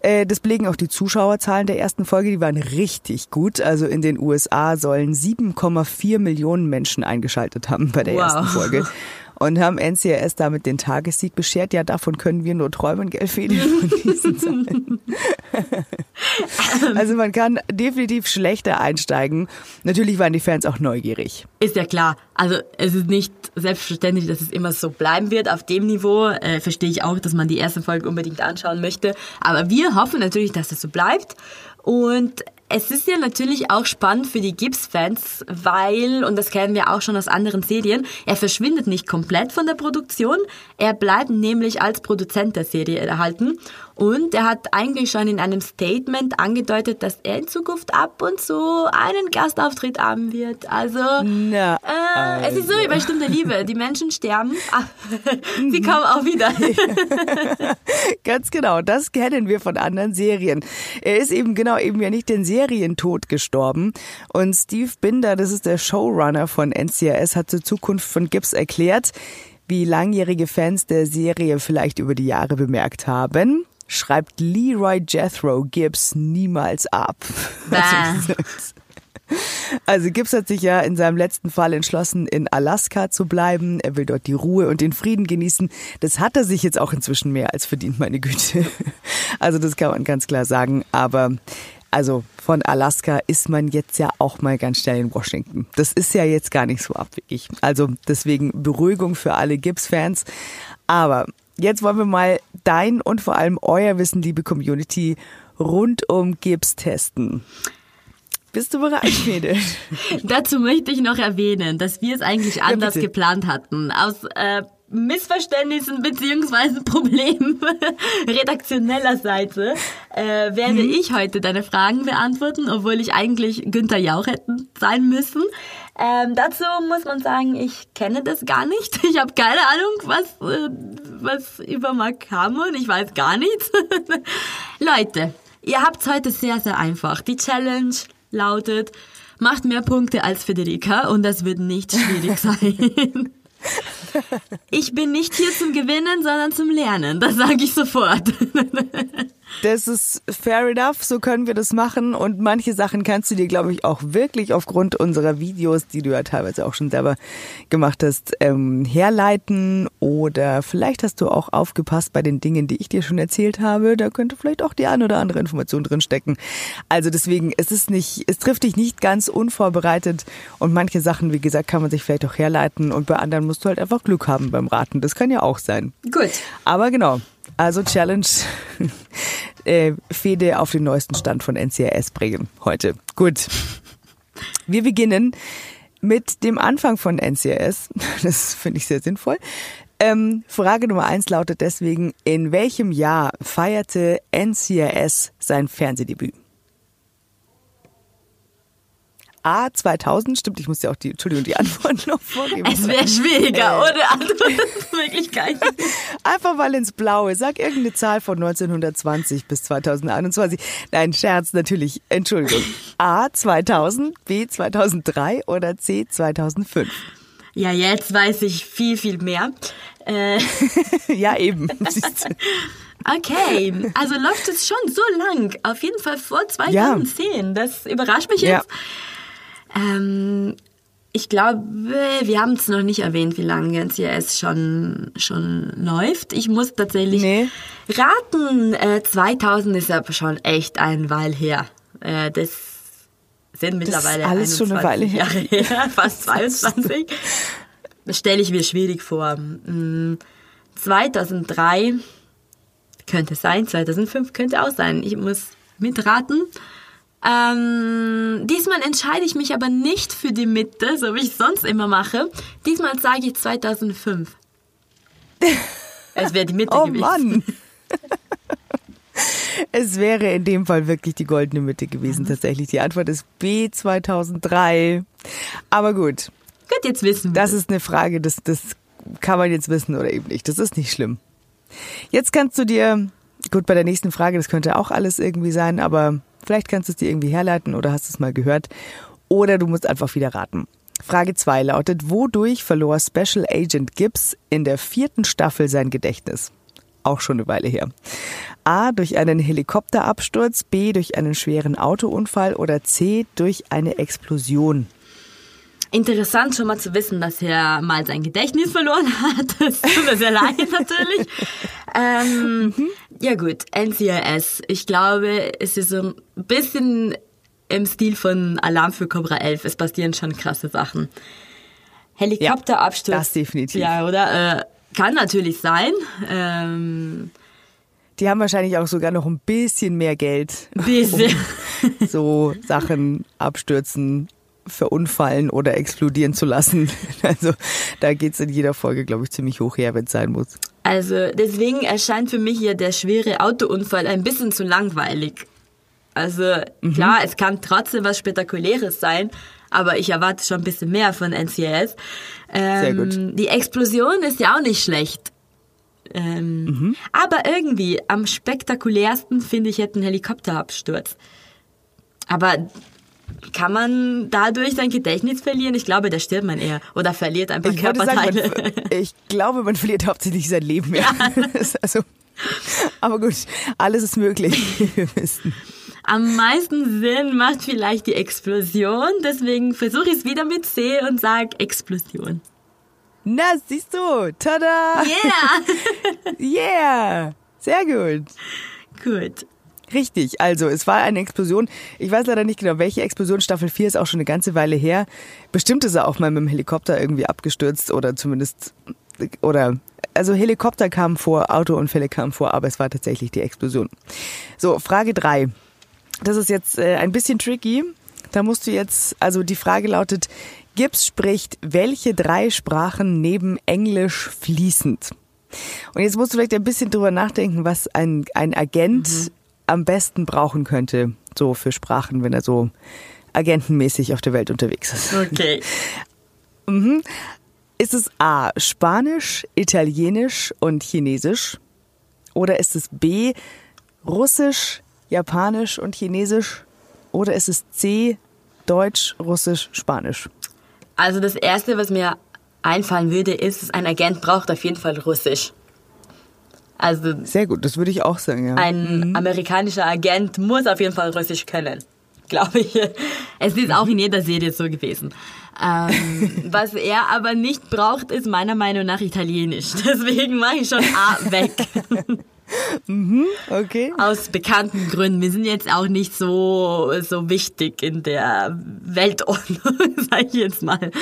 [0.00, 3.60] Äh, Das belegen auch die Zuschauerzahlen der ersten Folge, die waren richtig gut.
[3.60, 8.22] Also in den USA sollen 7,4 Millionen Menschen eingeschaltet haben bei der Wow.
[8.22, 8.86] ersten Folge
[9.38, 11.72] und haben NCRS damit den Tagessieg beschert.
[11.72, 15.00] Ja, davon können wir nur träumen, gell, Fede, von diesen Zahlen.
[16.94, 19.48] also man kann definitiv schlechter einsteigen.
[19.84, 21.46] Natürlich waren die Fans auch neugierig.
[21.60, 22.16] Ist ja klar.
[22.34, 25.50] Also es ist nicht selbstverständlich, dass es immer so bleiben wird.
[25.50, 29.14] Auf dem Niveau äh, verstehe ich auch, dass man die erste Folge unbedingt anschauen möchte.
[29.40, 31.36] Aber wir hoffen natürlich, dass es so bleibt.
[31.82, 36.92] Und es ist ja natürlich auch spannend für die Gibbs-Fans, weil, und das kennen wir
[36.92, 40.38] auch schon aus anderen Serien, er verschwindet nicht komplett von der Produktion.
[40.76, 43.58] Er bleibt nämlich als Produzent der Serie erhalten.
[43.96, 48.38] Und er hat eigentlich schon in einem Statement angedeutet, dass er in Zukunft ab und
[48.38, 50.70] zu einen Gastauftritt haben wird.
[50.70, 53.64] Also, Na, äh, es ist so wie bei Stunde Liebe.
[53.64, 54.52] Die Menschen sterben,
[55.70, 56.52] sie kommen auch wieder.
[58.24, 60.62] Ganz genau, das kennen wir von anderen Serien.
[61.00, 63.94] Er ist eben genau eben ja nicht den Serientod gestorben.
[64.30, 69.12] Und Steve Binder, das ist der Showrunner von NCIS, hat zur Zukunft von Gibbs erklärt,
[69.68, 73.64] wie langjährige Fans der Serie vielleicht über die Jahre bemerkt haben.
[73.86, 77.16] Schreibt Leroy Jethro Gibbs niemals ab.
[77.70, 78.14] Bah.
[79.86, 83.80] Also Gibbs hat sich ja in seinem letzten Fall entschlossen, in Alaska zu bleiben.
[83.80, 85.68] Er will dort die Ruhe und den Frieden genießen.
[86.00, 88.66] Das hat er sich jetzt auch inzwischen mehr als verdient, meine Güte.
[89.38, 90.84] Also das kann man ganz klar sagen.
[90.92, 91.30] Aber
[91.90, 95.66] also von Alaska ist man jetzt ja auch mal ganz schnell in Washington.
[95.76, 97.48] Das ist ja jetzt gar nicht so abwegig.
[97.60, 100.24] Also deswegen Beruhigung für alle Gibbs-Fans.
[100.86, 101.26] Aber
[101.58, 105.16] jetzt wollen wir mal dein und vor allem euer Wissen, liebe Community,
[105.58, 107.42] rund um Gibbs testen.
[108.52, 109.56] Bist du bereit, Mädel?
[110.22, 113.08] Dazu möchte ich noch erwähnen, dass wir es eigentlich anders bitte.
[113.08, 113.90] geplant hatten.
[113.90, 117.60] Aus äh, Missverständnissen beziehungsweise Problemen
[118.26, 119.74] redaktioneller Seite
[120.14, 125.42] äh, werde ich heute deine Fragen beantworten, obwohl ich eigentlich Günther Jauch hätten sein müssen.
[125.98, 129.00] Ähm, dazu muss man sagen, ich kenne das gar nicht.
[129.08, 130.68] Ich habe keine Ahnung, was, äh,
[131.20, 132.74] was über Mark Hamon.
[132.74, 133.70] Ich weiß gar nichts.
[134.78, 135.32] Leute,
[135.62, 137.22] ihr habt's heute sehr, sehr einfach.
[137.22, 137.94] Die Challenge
[138.30, 138.92] lautet,
[139.38, 143.32] macht mehr Punkte als Federica und das wird nicht schwierig sein.
[144.70, 147.20] Ich bin nicht hier zum Gewinnen, sondern zum Lernen.
[147.20, 148.32] Das sage ich sofort.
[149.62, 152.14] Das ist fair enough, so können wir das machen.
[152.14, 156.10] Und manche Sachen kannst du dir, glaube ich, auch wirklich aufgrund unserer Videos, die du
[156.10, 157.16] ja teilweise auch schon selber
[157.70, 159.88] gemacht hast, ähm, herleiten.
[160.00, 163.96] Oder vielleicht hast du auch aufgepasst bei den Dingen, die ich dir schon erzählt habe.
[163.96, 166.36] Da könnte vielleicht auch die eine oder andere Information drin stecken.
[166.88, 170.24] Also deswegen, es ist nicht, es trifft dich nicht ganz unvorbereitet.
[170.58, 172.92] Und manche Sachen, wie gesagt, kann man sich vielleicht auch herleiten.
[172.92, 175.00] Und bei anderen musst du halt einfach Glück haben beim Raten.
[175.00, 175.92] Das kann ja auch sein.
[176.10, 176.30] Gut.
[176.64, 177.20] Aber genau,
[177.56, 178.26] also Challenge
[179.64, 182.94] äh, Fede auf den neuesten Stand von NCRS bringen heute.
[183.14, 183.48] Gut.
[184.66, 185.32] Wir beginnen
[186.00, 187.88] mit dem Anfang von NCRS.
[188.22, 189.38] Das finde ich sehr sinnvoll.
[189.98, 196.34] Ähm, Frage Nummer eins lautet deswegen, in welchem Jahr feierte NCRS sein Fernsehdebüt?
[199.46, 202.68] A 2000, stimmt, ich muss ja auch die, Entschuldigung, die Antwort noch vorgeben.
[202.68, 203.90] Es wäre schwieriger, äh.
[203.92, 205.60] ohne Antwortmöglichkeiten.
[206.24, 207.36] Einfach mal ins Blaue.
[207.36, 210.58] Sag irgendeine Zahl von 1920 bis 2021.
[210.90, 212.02] Nein, Scherz, natürlich.
[212.08, 212.60] Entschuldigung.
[212.98, 216.90] A 2000, B 2003 oder C 2005?
[217.54, 219.52] Ja, jetzt weiß ich viel, viel mehr.
[220.06, 220.40] Äh.
[221.14, 221.68] ja, eben.
[223.08, 225.56] Okay, also läuft es schon so lang.
[225.62, 227.26] Auf jeden Fall vor 2010.
[227.28, 227.52] Ja.
[227.52, 228.66] Das überrascht mich jetzt.
[228.68, 228.76] Ja.
[229.76, 230.56] Ähm,
[231.12, 231.62] ich glaube,
[232.22, 236.34] wir haben es noch nicht erwähnt, wie lange NCS schon, schon läuft.
[236.34, 237.48] Ich muss tatsächlich nee.
[237.88, 241.66] raten, äh, 2000 ist aber schon echt ein Weil her.
[242.00, 242.50] Äh, das
[243.58, 245.24] sind mittlerweile das alles schon eine Weile her.
[245.24, 247.06] Jahre her, fast 22.
[248.04, 249.38] Das stelle ich mir schwierig vor.
[250.74, 252.00] 2003 hm,
[253.06, 255.02] könnte sein, 2005 könnte auch sein.
[255.02, 255.46] Ich muss
[255.78, 256.42] mitraten.
[257.26, 261.88] Ähm, diesmal entscheide ich mich aber nicht für die Mitte, so wie ich sonst immer
[261.88, 262.30] mache.
[262.64, 264.36] Diesmal sage ich 2005.
[266.14, 267.00] es wäre die Mitte oh, gewesen.
[267.00, 267.42] Mann.
[269.72, 272.28] es wäre in dem Fall wirklich die goldene Mitte gewesen, mhm.
[272.28, 272.68] tatsächlich.
[272.68, 275.02] Die Antwort ist B 2003.
[275.70, 276.30] Aber gut.
[276.68, 277.40] Gut, jetzt wissen wir.
[277.40, 278.60] Das ist eine Frage, das, das
[279.20, 280.48] kann man jetzt wissen oder eben nicht.
[280.48, 281.18] Das ist nicht schlimm.
[282.10, 283.08] Jetzt kannst du dir,
[283.50, 286.92] gut, bei der nächsten Frage, das könnte auch alles irgendwie sein, aber Vielleicht kannst du
[286.92, 288.68] es dir irgendwie herleiten oder hast es mal gehört.
[289.28, 290.66] Oder du musst einfach wieder raten.
[291.04, 296.52] Frage 2 lautet, wodurch verlor Special Agent Gibbs in der vierten Staffel sein Gedächtnis?
[297.02, 297.88] Auch schon eine Weile her.
[298.64, 298.92] A.
[298.92, 300.92] Durch einen Helikopterabsturz, B.
[300.92, 303.26] durch einen schweren Autounfall oder C.
[303.34, 304.86] durch eine Explosion.
[305.96, 309.46] Interessant schon mal zu wissen, dass er mal sein Gedächtnis verloren hat.
[309.58, 311.26] Das tut mir sehr leid natürlich.
[311.98, 312.88] Ähm, mhm.
[313.22, 314.60] Ja gut, NCIS.
[314.68, 317.16] Ich glaube, es ist so ein bisschen
[317.70, 319.64] im Stil von Alarm für Cobra 11.
[319.64, 321.08] Es passieren schon krasse Sachen.
[322.16, 323.08] Helikopterabsturz.
[323.14, 323.80] Ja, das definitiv.
[323.80, 324.58] Ja, oder?
[324.58, 325.92] Äh, kann natürlich sein.
[326.28, 327.30] Ähm,
[328.18, 330.68] die haben wahrscheinlich auch sogar noch ein bisschen mehr Geld.
[330.74, 331.34] Bisschen.
[331.98, 334.28] Um so Sachen abstürzen,
[334.66, 336.90] verunfallen oder explodieren zu lassen.
[337.22, 337.52] Also
[338.00, 340.58] da geht's in jeder Folge, glaube ich, ziemlich hoch her, wenn es sein muss.
[340.84, 345.46] Also deswegen erscheint für mich hier der schwere Autounfall ein bisschen zu langweilig.
[346.14, 346.94] Also mhm.
[346.94, 349.30] klar, es kann trotzdem was Spektakuläres sein,
[349.70, 351.96] aber ich erwarte schon ein bisschen mehr von NCS.
[352.52, 353.38] Ähm, Sehr gut.
[353.38, 355.32] Die Explosion ist ja auch nicht schlecht.
[356.14, 356.96] Ähm, mhm.
[357.12, 361.16] Aber irgendwie am spektakulärsten finde ich jetzt einen Helikopterabsturz.
[362.28, 362.68] Aber
[363.52, 365.74] kann man dadurch sein Gedächtnis verlieren?
[365.74, 368.42] Ich glaube, da stirbt man eher oder verliert einfach ich Körperteile.
[368.48, 370.94] Sagen, man, ich glaube, man verliert hauptsächlich sein Leben.
[370.94, 371.10] Ja.
[371.82, 372.00] also,
[373.00, 373.34] aber gut,
[373.78, 374.96] alles ist möglich.
[374.96, 375.54] Wir wissen.
[376.04, 381.20] Am meisten Sinn macht vielleicht die Explosion, deswegen versuche ich es wieder mit C und
[381.20, 382.40] sage Explosion.
[383.24, 385.02] Na, siehst du, tada!
[385.02, 386.38] Yeah!
[386.38, 387.34] yeah!
[387.58, 388.28] Sehr gut.
[389.02, 389.46] Gut.
[389.94, 391.68] Richtig, also es war eine Explosion.
[391.98, 393.40] Ich weiß leider nicht genau, welche Explosion.
[393.40, 395.06] Staffel 4 ist auch schon eine ganze Weile her.
[395.52, 398.74] Bestimmt ist er auch mal mit dem Helikopter irgendwie abgestürzt oder zumindest,
[399.42, 399.78] oder,
[400.14, 403.88] also Helikopter kamen vor, Autounfälle kamen vor, aber es war tatsächlich die Explosion.
[404.58, 405.48] So, Frage 3.
[406.22, 407.84] Das ist jetzt äh, ein bisschen tricky.
[408.32, 410.28] Da musst du jetzt, also die Frage lautet,
[410.74, 415.10] Gibbs spricht welche drei Sprachen neben Englisch fließend?
[415.94, 419.30] Und jetzt musst du vielleicht ein bisschen drüber nachdenken, was ein, ein Agent mhm
[419.66, 422.70] am besten brauchen könnte, so für Sprachen, wenn er so
[423.32, 425.14] agentenmäßig auf der Welt unterwegs ist.
[425.14, 425.60] Okay.
[426.66, 427.02] mhm.
[427.78, 428.50] Ist es A.
[428.56, 431.58] Spanisch, Italienisch und Chinesisch?
[432.32, 433.34] Oder ist es B.
[434.06, 436.64] Russisch, Japanisch und Chinesisch?
[437.12, 438.16] Oder ist es C.
[438.64, 440.28] Deutsch, Russisch, Spanisch?
[440.96, 442.16] Also das Erste, was mir
[442.62, 445.52] einfallen würde, ist, ein Agent braucht auf jeden Fall Russisch.
[446.78, 448.54] Also Sehr gut, das würde ich auch sagen, ja.
[448.56, 451.82] ein amerikanischer Agent muss auf jeden Fall Russisch können,
[452.28, 452.78] glaube ich.
[453.38, 455.14] Es ist auch in jeder Serie so gewesen.
[455.62, 459.72] Ähm, was er aber nicht braucht, ist meiner Meinung nach Italienisch.
[459.86, 461.52] Deswegen mache ich schon A weg.
[463.50, 463.92] Okay.
[463.98, 465.20] Aus bekannten Gründen.
[465.20, 470.92] Wir sind jetzt auch nicht so, so wichtig in der Weltordnung, sag ich jetzt mal.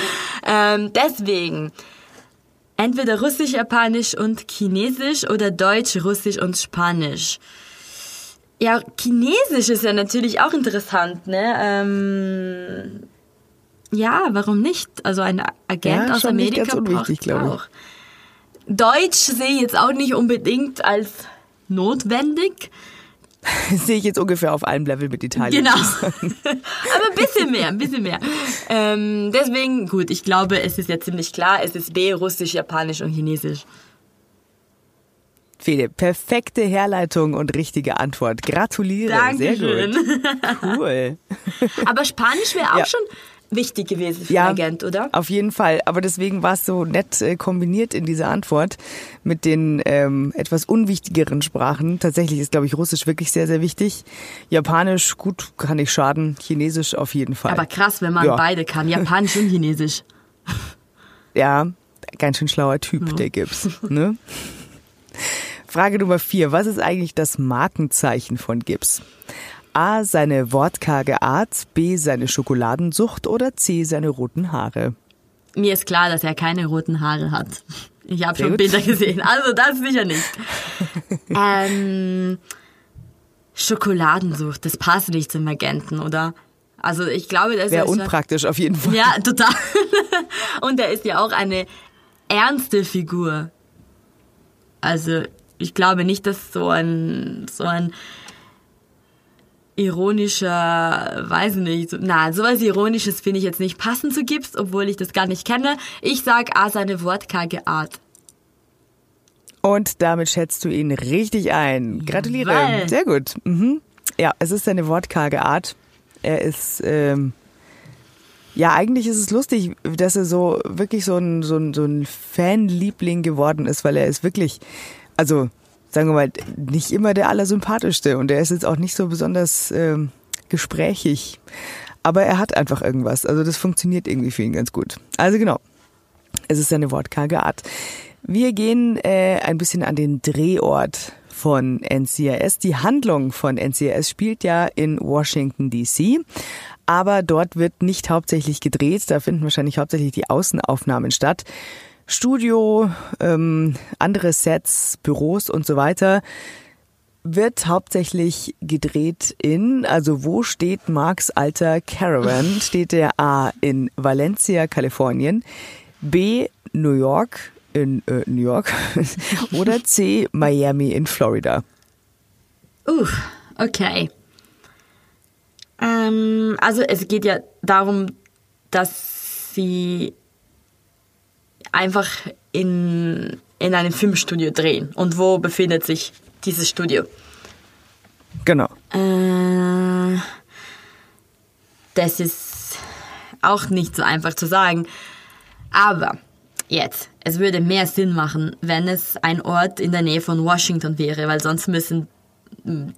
[0.43, 1.71] Ähm, deswegen,
[2.77, 7.39] entweder Russisch, Japanisch und Chinesisch oder Deutsch, Russisch und Spanisch.
[8.59, 11.55] Ja, Chinesisch ist ja natürlich auch interessant, ne?
[11.59, 13.03] Ähm,
[13.91, 14.89] ja, warum nicht?
[15.03, 17.51] Also ein Agent Ja, aus Amerika braucht glaube ich.
[17.51, 17.63] auch.
[18.67, 21.11] Deutsch sehe ich jetzt auch nicht unbedingt als
[21.67, 22.71] notwendig.
[23.75, 25.63] sehe ich jetzt ungefähr auf einem Level mit Italien.
[25.63, 25.75] Genau.
[26.03, 28.19] Aber ein bisschen mehr, ein bisschen mehr.
[28.69, 33.01] Ähm, deswegen, gut, ich glaube, es ist ja ziemlich klar, es ist B, Russisch, Japanisch
[33.01, 33.65] und Chinesisch.
[35.57, 38.43] Fede, perfekte Herleitung und richtige Antwort.
[38.43, 39.13] Gratuliere.
[39.13, 39.93] Dankeschön.
[39.93, 40.77] Sehr gut.
[40.77, 41.17] Cool.
[41.85, 42.85] Aber Spanisch wäre auch Ja.
[42.85, 42.99] schon
[43.51, 45.09] wichtig gewesen für Ja, einen Agent, oder?
[45.11, 45.81] Auf jeden Fall.
[45.85, 48.77] Aber deswegen war es so nett äh, kombiniert in dieser Antwort
[49.23, 51.99] mit den ähm, etwas unwichtigeren Sprachen.
[51.99, 54.03] Tatsächlich ist, glaube ich, Russisch wirklich sehr, sehr wichtig.
[54.49, 56.35] Japanisch, gut, kann nicht schaden.
[56.41, 57.51] Chinesisch auf jeden Fall.
[57.51, 58.35] Aber krass, wenn man Ja.
[58.35, 60.03] beide kann, Japanisch und Chinesisch.
[61.33, 61.67] Ja,
[62.17, 63.67] ganz schön schlauer Typ, der Gibbs.
[63.89, 64.15] Ne?
[65.67, 66.51] Frage Nummer vier.
[66.53, 69.01] Was ist eigentlich das Markenzeichen von Gibbs?
[69.75, 70.03] A.
[70.03, 71.97] Seine wortkarge Art, B.
[71.97, 73.83] Seine Schokoladensucht oder C.
[73.83, 74.95] Seine roten Haare?
[75.55, 77.47] Mir ist klar, dass er keine roten Haare hat.
[78.03, 78.57] Ich habe schon gut.
[78.57, 80.23] Bilder gesehen, also das sicher nicht.
[81.29, 82.37] ähm,
[83.53, 86.33] Schokoladensucht, das passt nicht zum Agenten, oder?
[86.81, 88.93] Also ich glaube, das Wäre schon- unpraktisch auf jeden Fall.
[88.93, 89.53] Ja, total.
[90.61, 91.65] Und er ist ja auch eine
[92.27, 93.49] ernste Figur.
[94.81, 95.23] Also,
[95.57, 97.91] ich glaube nicht, dass so ein, so ein
[99.75, 104.87] ironischer, weiß nicht, so, na, sowas Ironisches finde ich jetzt nicht passend zu Gibbs, obwohl
[104.89, 105.77] ich das gar nicht kenne.
[106.01, 107.99] Ich sag A, seine wortkarge Art.
[109.61, 112.05] Und damit schätzt du ihn richtig ein.
[112.05, 112.53] Gratuliere.
[112.53, 112.89] Jawoll.
[112.89, 113.33] Sehr gut.
[113.43, 113.81] Mhm.
[114.19, 115.75] Ja, es ist seine wortkarge Art.
[116.21, 117.33] Er ist, ähm,
[118.53, 122.05] ja, eigentlich ist es lustig, dass er so wirklich so ein, so ein, so ein
[122.05, 124.59] Fanliebling geworden ist, weil er ist wirklich,
[125.17, 125.49] also
[125.95, 129.71] sagen wir mal, nicht immer der Allersympathischste und er ist jetzt auch nicht so besonders
[129.71, 130.11] ähm,
[130.49, 131.39] gesprächig.
[132.03, 133.25] Aber er hat einfach irgendwas.
[133.25, 134.97] Also das funktioniert irgendwie für ihn ganz gut.
[135.15, 135.57] Also genau,
[136.49, 137.63] es ist seine wortkarge Art.
[138.23, 142.59] Wir gehen äh, ein bisschen an den Drehort von NCIS.
[142.59, 146.19] Die Handlung von NCIS spielt ja in Washington DC,
[146.85, 149.09] aber dort wird nicht hauptsächlich gedreht.
[149.09, 151.45] Da finden wahrscheinlich hauptsächlich die Außenaufnahmen statt.
[152.07, 152.89] Studio,
[153.19, 156.21] ähm, andere Sets, Büros und so weiter
[157.25, 162.45] wird hauptsächlich gedreht in, also wo steht Marks alter Caravan?
[162.61, 165.43] Steht der A in Valencia, Kalifornien,
[166.01, 168.71] B New York in äh, New York
[169.53, 171.63] oder C Miami in Florida?
[172.87, 173.07] Uh,
[173.57, 174.11] okay.
[175.81, 178.05] Ähm, also es geht ja darum,
[178.69, 180.13] dass sie
[181.75, 182.09] einfach
[182.51, 184.91] in, in einem Filmstudio drehen.
[184.95, 186.13] Und wo befindet sich
[186.45, 187.03] dieses Studio?
[188.45, 188.69] Genau.
[188.93, 190.17] Äh,
[191.93, 192.77] das ist
[193.41, 194.87] auch nicht so einfach zu sagen.
[195.71, 196.17] Aber
[196.69, 200.97] jetzt, es würde mehr Sinn machen, wenn es ein Ort in der Nähe von Washington
[200.97, 202.07] wäre, weil sonst müssen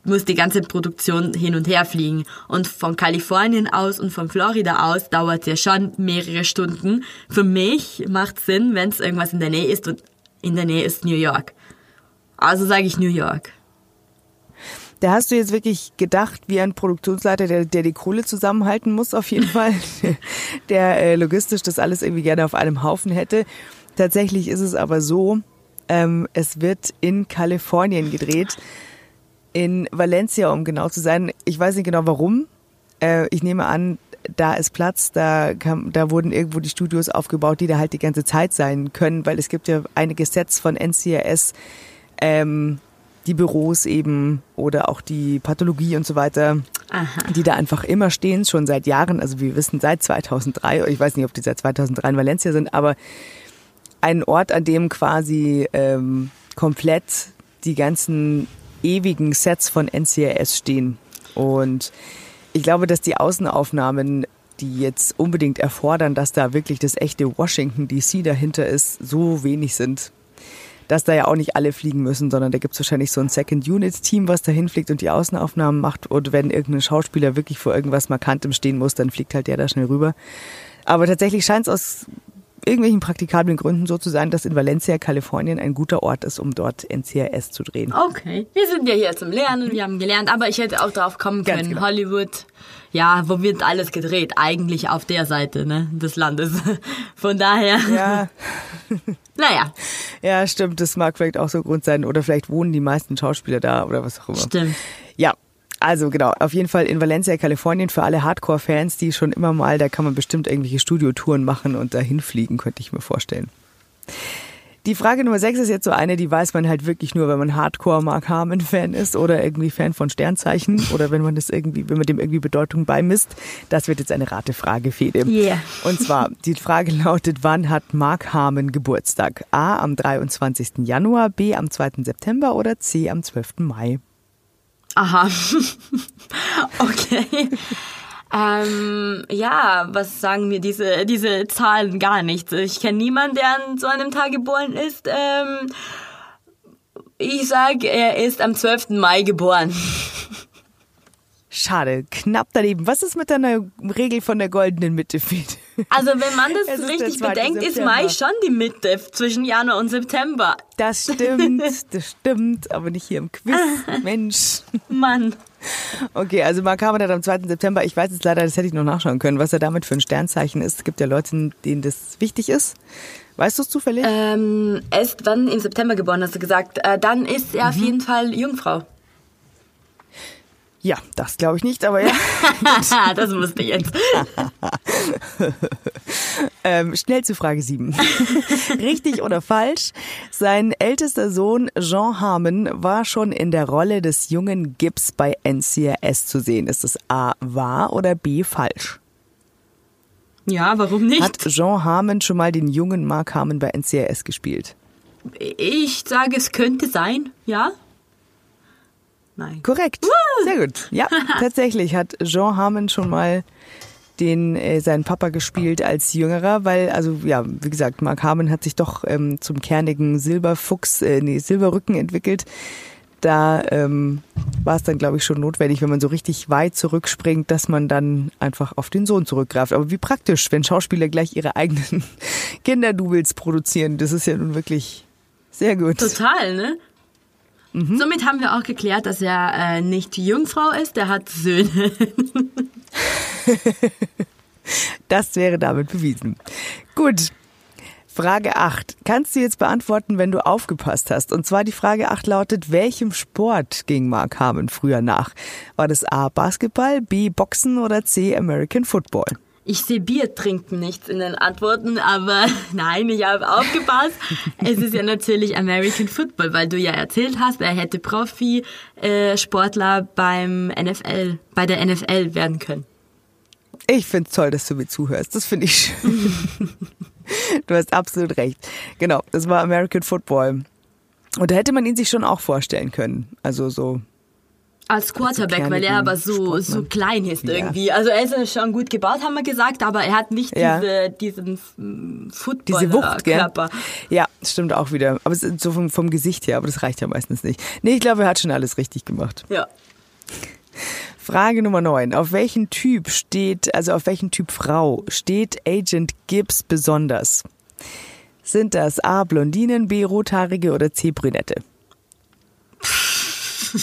[0.03, 2.23] muss die ganze Produktion hin und her fliegen.
[2.47, 7.03] Und von Kalifornien aus und von Florida aus dauert ja schon mehrere Stunden.
[7.30, 10.03] Für mich macht Sinn, wenn es irgendwas in der Nähe ist und
[10.41, 11.53] in der Nähe ist New York.
[12.38, 13.51] Also sage ich New York.
[14.99, 19.13] Da hast du jetzt wirklich gedacht, wie ein Produktionsleiter, der, der die Kohle zusammenhalten muss,
[19.13, 19.73] auf jeden Fall,
[20.69, 23.45] der äh, logistisch das alles irgendwie gerne auf einem Haufen hätte.
[23.95, 25.39] Tatsächlich ist es aber so,
[25.88, 28.58] ähm, es wird in Kalifornien gedreht,
[29.58, 31.32] in Valencia, um genau zu sein.
[31.43, 32.46] Ich weiß nicht genau warum.
[33.00, 33.98] Äh, ich nehme an,
[34.36, 37.98] da ist Platz, da, kam, da wurden irgendwo die Studios aufgebaut, die da halt die
[37.98, 41.54] ganze Zeit sein können, weil es gibt ja einige Sets von NCRS,
[42.22, 42.78] ähm,
[43.26, 46.58] die Büros eben oder auch die Pathologie und so weiter,
[46.91, 47.32] Aha.
[47.36, 49.20] die da einfach immer stehen, schon seit Jahren.
[49.20, 52.76] Also wir wissen seit 2003, ich weiß nicht, ob die seit 2003 in Valencia sind,
[52.76, 52.96] aber
[54.02, 57.30] ein Ort, an dem quasi ähm, komplett
[57.63, 58.48] die ganzen
[58.84, 60.98] ewigen Sets von NCRS stehen.
[61.36, 61.92] Und
[62.54, 64.26] ich glaube, dass die Außenaufnahmen,
[64.60, 69.76] die jetzt unbedingt erfordern, dass da wirklich das echte Washington DC dahinter ist, so wenig
[69.76, 70.12] sind,
[70.88, 74.28] dass da ja auch nicht alle fliegen müssen, sondern da gibt's wahrscheinlich so ein Second-Unit-Team,
[74.28, 76.08] was da hinfliegt und die Außenaufnahmen macht.
[76.08, 79.68] Und wenn irgendein Schauspieler wirklich vor irgendwas Markantem stehen muss, dann fliegt halt der da
[79.68, 80.16] schnell rüber.
[80.86, 82.06] Aber tatsächlich scheint es aus
[82.67, 86.53] irgendwelchen praktikablen Gründen so zu sein, dass in Valencia, Kalifornien ein guter Ort ist, um
[86.53, 87.93] dort NCIS zu drehen.
[87.93, 91.17] Okay, wir sind ja hier zum Lernen, wir haben gelernt, aber ich hätte auch drauf
[91.17, 91.82] kommen Ganz können, genau.
[91.82, 92.45] Hollywood,
[92.91, 94.34] ja, wo wird alles gedreht?
[94.36, 96.51] Eigentlich auf der Seite ne, des Landes.
[97.15, 98.30] Von daher, Ja,
[99.36, 99.73] naja,
[100.21, 100.80] ja, stimmt.
[100.82, 102.06] Das mag vielleicht auch so Grund sein.
[102.06, 104.38] Oder vielleicht wohnen die meisten Schauspieler da oder was auch immer.
[104.38, 104.75] stimmt.
[105.15, 105.34] Ja,
[105.80, 109.78] also genau, auf jeden Fall in Valencia, Kalifornien für alle Hardcore-Fans, die schon immer mal,
[109.78, 113.50] da kann man bestimmt irgendwelche Studiotouren machen und dahin fliegen, könnte ich mir vorstellen.
[114.88, 117.38] Die Frage Nummer 6 ist jetzt so eine, die weiß man halt wirklich nur, wenn
[117.38, 121.50] man Hardcore Mark Harmon Fan ist oder irgendwie Fan von Sternzeichen oder wenn man das
[121.50, 123.36] irgendwie, wenn man dem irgendwie Bedeutung beimisst.
[123.68, 125.26] Das wird jetzt eine Ratefrage, Fede.
[125.28, 125.60] Yeah.
[125.84, 129.44] Und zwar, die Frage lautet, wann hat Mark Harmon Geburtstag?
[129.52, 130.86] A am 23.
[130.86, 132.04] Januar, B am 2.
[132.06, 133.56] September oder C am 12.
[133.58, 134.00] Mai?
[134.97, 135.29] Aha.
[136.79, 137.49] okay.
[138.33, 142.51] Ähm, ja, was sagen mir diese, diese Zahlen gar nichts.
[142.51, 145.07] Ich kenne niemanden, der an so einem Tag geboren ist.
[145.07, 145.71] Ähm,
[147.19, 148.89] ich sage, er ist am 12.
[148.89, 149.71] Mai geboren.
[151.49, 152.88] Schade, knapp daneben.
[152.88, 155.53] Was ist mit deiner Regel von der goldenen Mitte, Fede?
[155.90, 157.30] Also wenn man das ist richtig der 2.
[157.30, 157.92] bedenkt, ist September.
[157.92, 160.58] Mai schon die Mitte zwischen Januar und September.
[160.78, 161.62] Das stimmt,
[161.92, 163.56] das stimmt, aber nicht hier im Quiz.
[164.04, 164.62] Mensch.
[164.90, 165.36] Mann.
[166.13, 167.40] Okay, also Mark Harmon hat am 2.
[167.48, 169.96] September, ich weiß jetzt leider, das hätte ich noch nachschauen können, was er damit für
[169.96, 170.80] ein Sternzeichen ist.
[170.80, 172.76] Es gibt ja Leute, denen das wichtig ist.
[173.38, 174.04] Weißt du es zufällig?
[174.08, 176.80] Ähm, er ist wann im September geboren, hast du gesagt.
[176.84, 178.84] Äh, dann ist er auf jeden Fall Jungfrau.
[180.88, 182.13] Ja, das glaube ich nicht, aber ja.
[183.15, 183.91] das musste ich jetzt.
[186.63, 187.95] Ähm, schnell zu Frage 7.
[188.82, 189.93] Richtig oder falsch?
[190.32, 196.26] Sein ältester Sohn Jean Harmon war schon in der Rolle des jungen Gibbs bei NCIS
[196.26, 196.67] zu sehen.
[196.67, 199.00] Ist es A wahr oder B falsch?
[200.45, 201.21] Ja, warum nicht?
[201.21, 204.76] Hat Jean Harmon schon mal den jungen Mark Harmon bei NCIS gespielt?
[205.39, 207.71] Ich sage, es könnte sein, ja?
[209.38, 209.62] Nein.
[209.63, 210.06] Korrekt.
[210.43, 210.88] Sehr gut.
[210.91, 211.08] Ja,
[211.39, 213.43] tatsächlich hat Jean Harmon schon mal
[214.19, 218.63] den äh, seinen Papa gespielt als Jüngerer, weil also ja, wie gesagt, Mark Harmon hat
[218.63, 222.45] sich doch ähm, zum kernigen Silberfuchs, äh, nee, Silberrücken entwickelt.
[223.21, 224.21] Da ähm,
[224.63, 227.88] war es dann, glaube ich, schon notwendig, wenn man so richtig weit zurückspringt, dass man
[227.88, 229.73] dann einfach auf den Sohn zurückgreift.
[229.73, 232.04] Aber wie praktisch, wenn Schauspieler gleich ihre eigenen
[232.63, 233.97] Kinderdoubles produzieren.
[233.97, 235.06] Das ist ja nun wirklich
[235.50, 235.97] sehr gut.
[235.97, 236.78] Total, ne?
[237.73, 241.91] Somit haben wir auch geklärt, dass er äh, nicht Jungfrau ist, der hat Söhne.
[245.08, 246.36] Das wäre damit bewiesen.
[246.95, 247.32] Gut.
[248.08, 248.97] Frage 8.
[249.06, 251.32] Kannst du jetzt beantworten, wenn du aufgepasst hast?
[251.32, 255.36] Und zwar die Frage 8 lautet, welchem Sport ging Mark Harmon früher nach?
[255.75, 256.30] War das A.
[256.30, 257.30] Basketball, B.
[257.30, 258.36] Boxen oder C.
[258.36, 259.38] American Football?
[259.69, 264.13] Ich sehe Bier trinken nichts in den Antworten, aber nein, ich habe aufgepasst.
[264.60, 270.67] es ist ja natürlich American Football, weil du ja erzählt hast, er hätte Profi-Sportler beim
[270.67, 272.86] NFL, bei der NFL werden können.
[273.89, 275.36] Ich find's toll, dass du mir zuhörst.
[275.36, 276.32] Das finde ich schön.
[277.67, 278.58] du hast absolut recht.
[278.99, 280.63] Genau, das war American Football.
[281.39, 283.27] Und da hätte man ihn sich schon auch vorstellen können.
[283.43, 283.99] Also so
[284.89, 286.62] Als Quarterback, weil er aber so, Sportmann.
[286.62, 287.54] so klein ist Ja.
[287.56, 287.91] irgendwie.
[287.91, 290.80] Also er ist schon gut gebaut, haben wir gesagt, aber er hat nicht Ja.
[290.80, 292.32] diese, diesen mm,
[292.67, 293.39] Diese Wucht, gell?
[293.39, 293.69] Football-Körper.
[294.10, 295.19] Ja, stimmt auch wieder.
[295.26, 297.62] Aber so vom, vom Gesicht her, aber das reicht ja meistens nicht.
[297.82, 299.43] Nee, ich glaube, er hat schon alles richtig gemacht.
[299.50, 299.67] Ja.
[301.17, 302.13] Frage Nummer 9.
[302.13, 307.43] Auf welchen Typ steht, also auf welchen Typ Frau steht Agent Gibbs besonders?
[308.43, 309.26] Sind das A.
[309.26, 310.06] Blondinen, B.
[310.06, 311.12] Rothaarige oder C.
[311.12, 311.56] Brünette?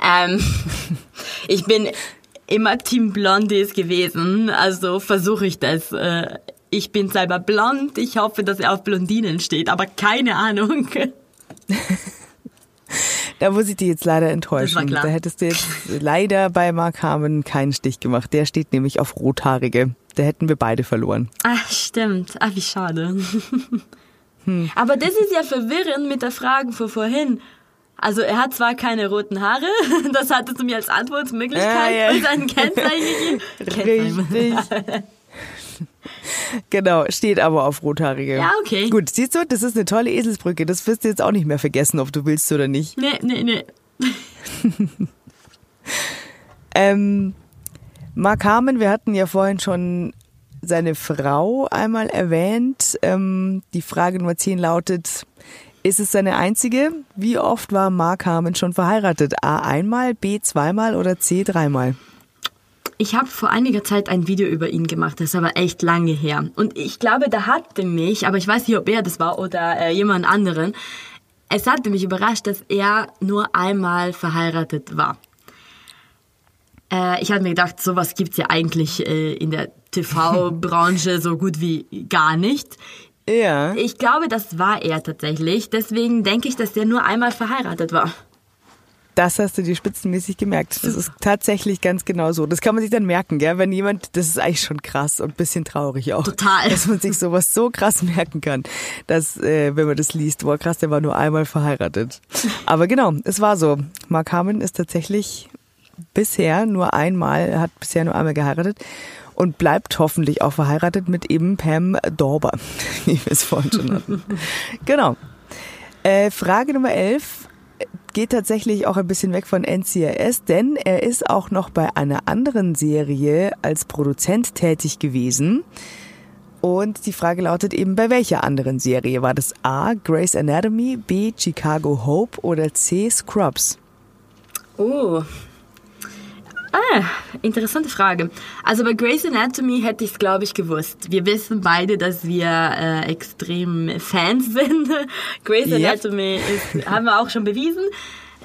[0.00, 0.40] Ähm,
[1.48, 1.88] ich bin
[2.46, 5.92] immer Team Blondies gewesen, also versuche ich das.
[5.92, 6.38] Äh,
[6.70, 10.88] ich bin selber blond, ich hoffe, dass er auf Blondinen steht, aber keine Ahnung.
[13.38, 14.88] Da muss ich dich jetzt leider enttäuschen.
[14.88, 15.66] Da hättest du jetzt
[16.00, 18.32] leider bei Mark Harmon keinen Stich gemacht.
[18.32, 19.94] Der steht nämlich auf Rothaarige.
[20.16, 21.28] Da hätten wir beide verloren.
[21.44, 22.34] Ach, stimmt.
[22.40, 23.16] Ach, wie schade.
[24.44, 24.70] Hm.
[24.74, 27.40] Aber das ist ja verwirrend mit der Frage von vorhin.
[28.00, 29.66] Also er hat zwar keine roten Haare,
[30.12, 32.12] das hattest du mir als Antwortmöglichkeit Ja, ja.
[32.12, 33.40] für sein Kennzeichen.
[33.60, 34.54] Richtig.
[36.70, 38.36] genau, steht aber auf Rothaarige.
[38.36, 38.88] Ja, okay.
[38.88, 40.64] Gut, siehst du, das ist eine tolle Eselsbrücke.
[40.64, 42.96] Das wirst du jetzt auch nicht mehr vergessen, ob du willst oder nicht.
[42.98, 43.64] Nee, nee, nee.
[46.74, 47.34] Ähm,
[48.14, 50.12] Mark Harmon, wir hatten ja vorhin schon
[50.62, 52.98] seine Frau einmal erwähnt.
[53.02, 55.26] Ähm, die Frage Nummer 10 lautet,
[55.88, 56.92] Ist es seine einzige?
[57.16, 59.42] Wie oft war Mark Harmon schon verheiratet?
[59.42, 61.94] A einmal, B zweimal oder C dreimal?
[62.98, 66.12] Ich habe vor einiger Zeit ein Video über ihn gemacht, das ist aber echt lange
[66.12, 66.50] her.
[66.56, 69.80] Und ich glaube, da hatte mich, aber ich weiß nicht, ob er das war oder
[69.80, 70.74] äh, jemand anderen,
[71.48, 75.16] es hatte mich überrascht, dass er nur einmal verheiratet war.
[76.92, 81.60] Äh, ich hatte mir gedacht, sowas gibt's ja eigentlich äh, in der TV-Branche so gut
[81.60, 82.76] wie gar nicht.
[83.28, 83.74] Ja.
[83.74, 85.70] Ich glaube, das war er tatsächlich.
[85.70, 88.12] Deswegen denke ich, dass er nur einmal verheiratet war.
[89.14, 90.78] Das hast du dir spitzenmäßig gemerkt.
[90.84, 92.46] Das ist tatsächlich ganz genau so.
[92.46, 93.58] Das kann man sich dann merken, gell?
[93.58, 96.22] wenn jemand, das ist eigentlich schon krass und ein bisschen traurig auch.
[96.22, 96.70] Total.
[96.70, 98.62] Dass man sich sowas so krass merken kann,
[99.08, 102.20] dass, äh, wenn man das liest, boah krass, der war nur einmal verheiratet.
[102.64, 103.78] Aber genau, es war so.
[104.06, 105.48] Mark Harmon ist tatsächlich
[106.14, 108.78] bisher nur einmal, hat bisher nur einmal geheiratet
[109.38, 112.50] und bleibt hoffentlich auch verheiratet mit eben Pam Dorber,
[113.04, 114.22] wie wir es vorhin schon hatten.
[114.84, 115.16] genau.
[116.02, 117.48] Äh, Frage Nummer 11
[118.14, 122.26] geht tatsächlich auch ein bisschen weg von NCIS, denn er ist auch noch bei einer
[122.26, 125.62] anderen Serie als Produzent tätig gewesen.
[126.60, 129.22] Und die Frage lautet eben, bei welcher anderen Serie?
[129.22, 133.78] War das A, Grey's Anatomy, B, Chicago Hope oder C, Scrubs?
[134.78, 135.22] Oh.
[136.72, 137.02] Ah,
[137.42, 138.30] interessante Frage.
[138.64, 141.10] Also bei Grey's Anatomy hätte ich es, glaube ich, gewusst.
[141.10, 144.88] Wir wissen beide, dass wir äh, extrem Fans sind.
[145.44, 145.78] Grey's Yep.
[145.78, 147.82] Anatomy ist, haben wir auch schon bewiesen.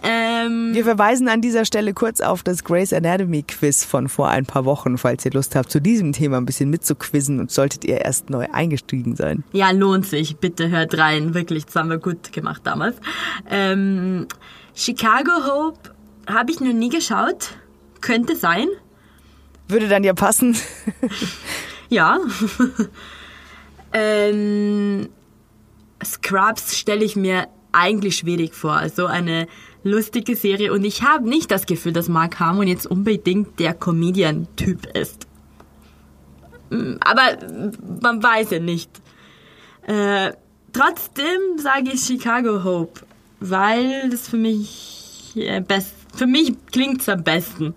[0.06, 4.46] Ähm, Wir verweisen an dieser Stelle kurz auf das Grey's Anatomy Quiz von vor ein
[4.46, 8.02] paar Wochen, falls ihr Lust habt, zu diesem Thema ein bisschen mitzuquizzen und solltet ihr
[8.02, 9.46] erst neu eingestiegen sein.
[9.54, 10.36] Ja, lohnt sich.
[10.38, 11.34] Bitte hört rein.
[11.34, 12.98] Wirklich, das haben wir gut gemacht damals.
[13.50, 14.28] Ähm,
[14.76, 15.80] Chicago Hope
[16.28, 17.52] habe ich noch nie geschaut.
[18.04, 18.68] Könnte sein.
[19.68, 20.56] Würde dann ja passen.
[21.90, 22.20] Ja.
[23.94, 25.10] ähm,
[26.04, 28.90] Scrubs stelle ich mir eigentlich schwierig vor.
[28.90, 29.48] So eine
[29.84, 30.74] lustige Serie.
[30.74, 35.28] Und ich habe nicht das Gefühl, dass Mark Harmon jetzt unbedingt der Comedian-Typ ist.
[36.72, 37.38] Mm, Aber
[38.02, 38.90] man weiß ja nicht.
[39.86, 40.32] Äh,
[40.72, 43.02] trotzdem sage ich Chicago Hope,
[43.40, 47.74] weil das für mich äh, best, für mich klingt's am besten.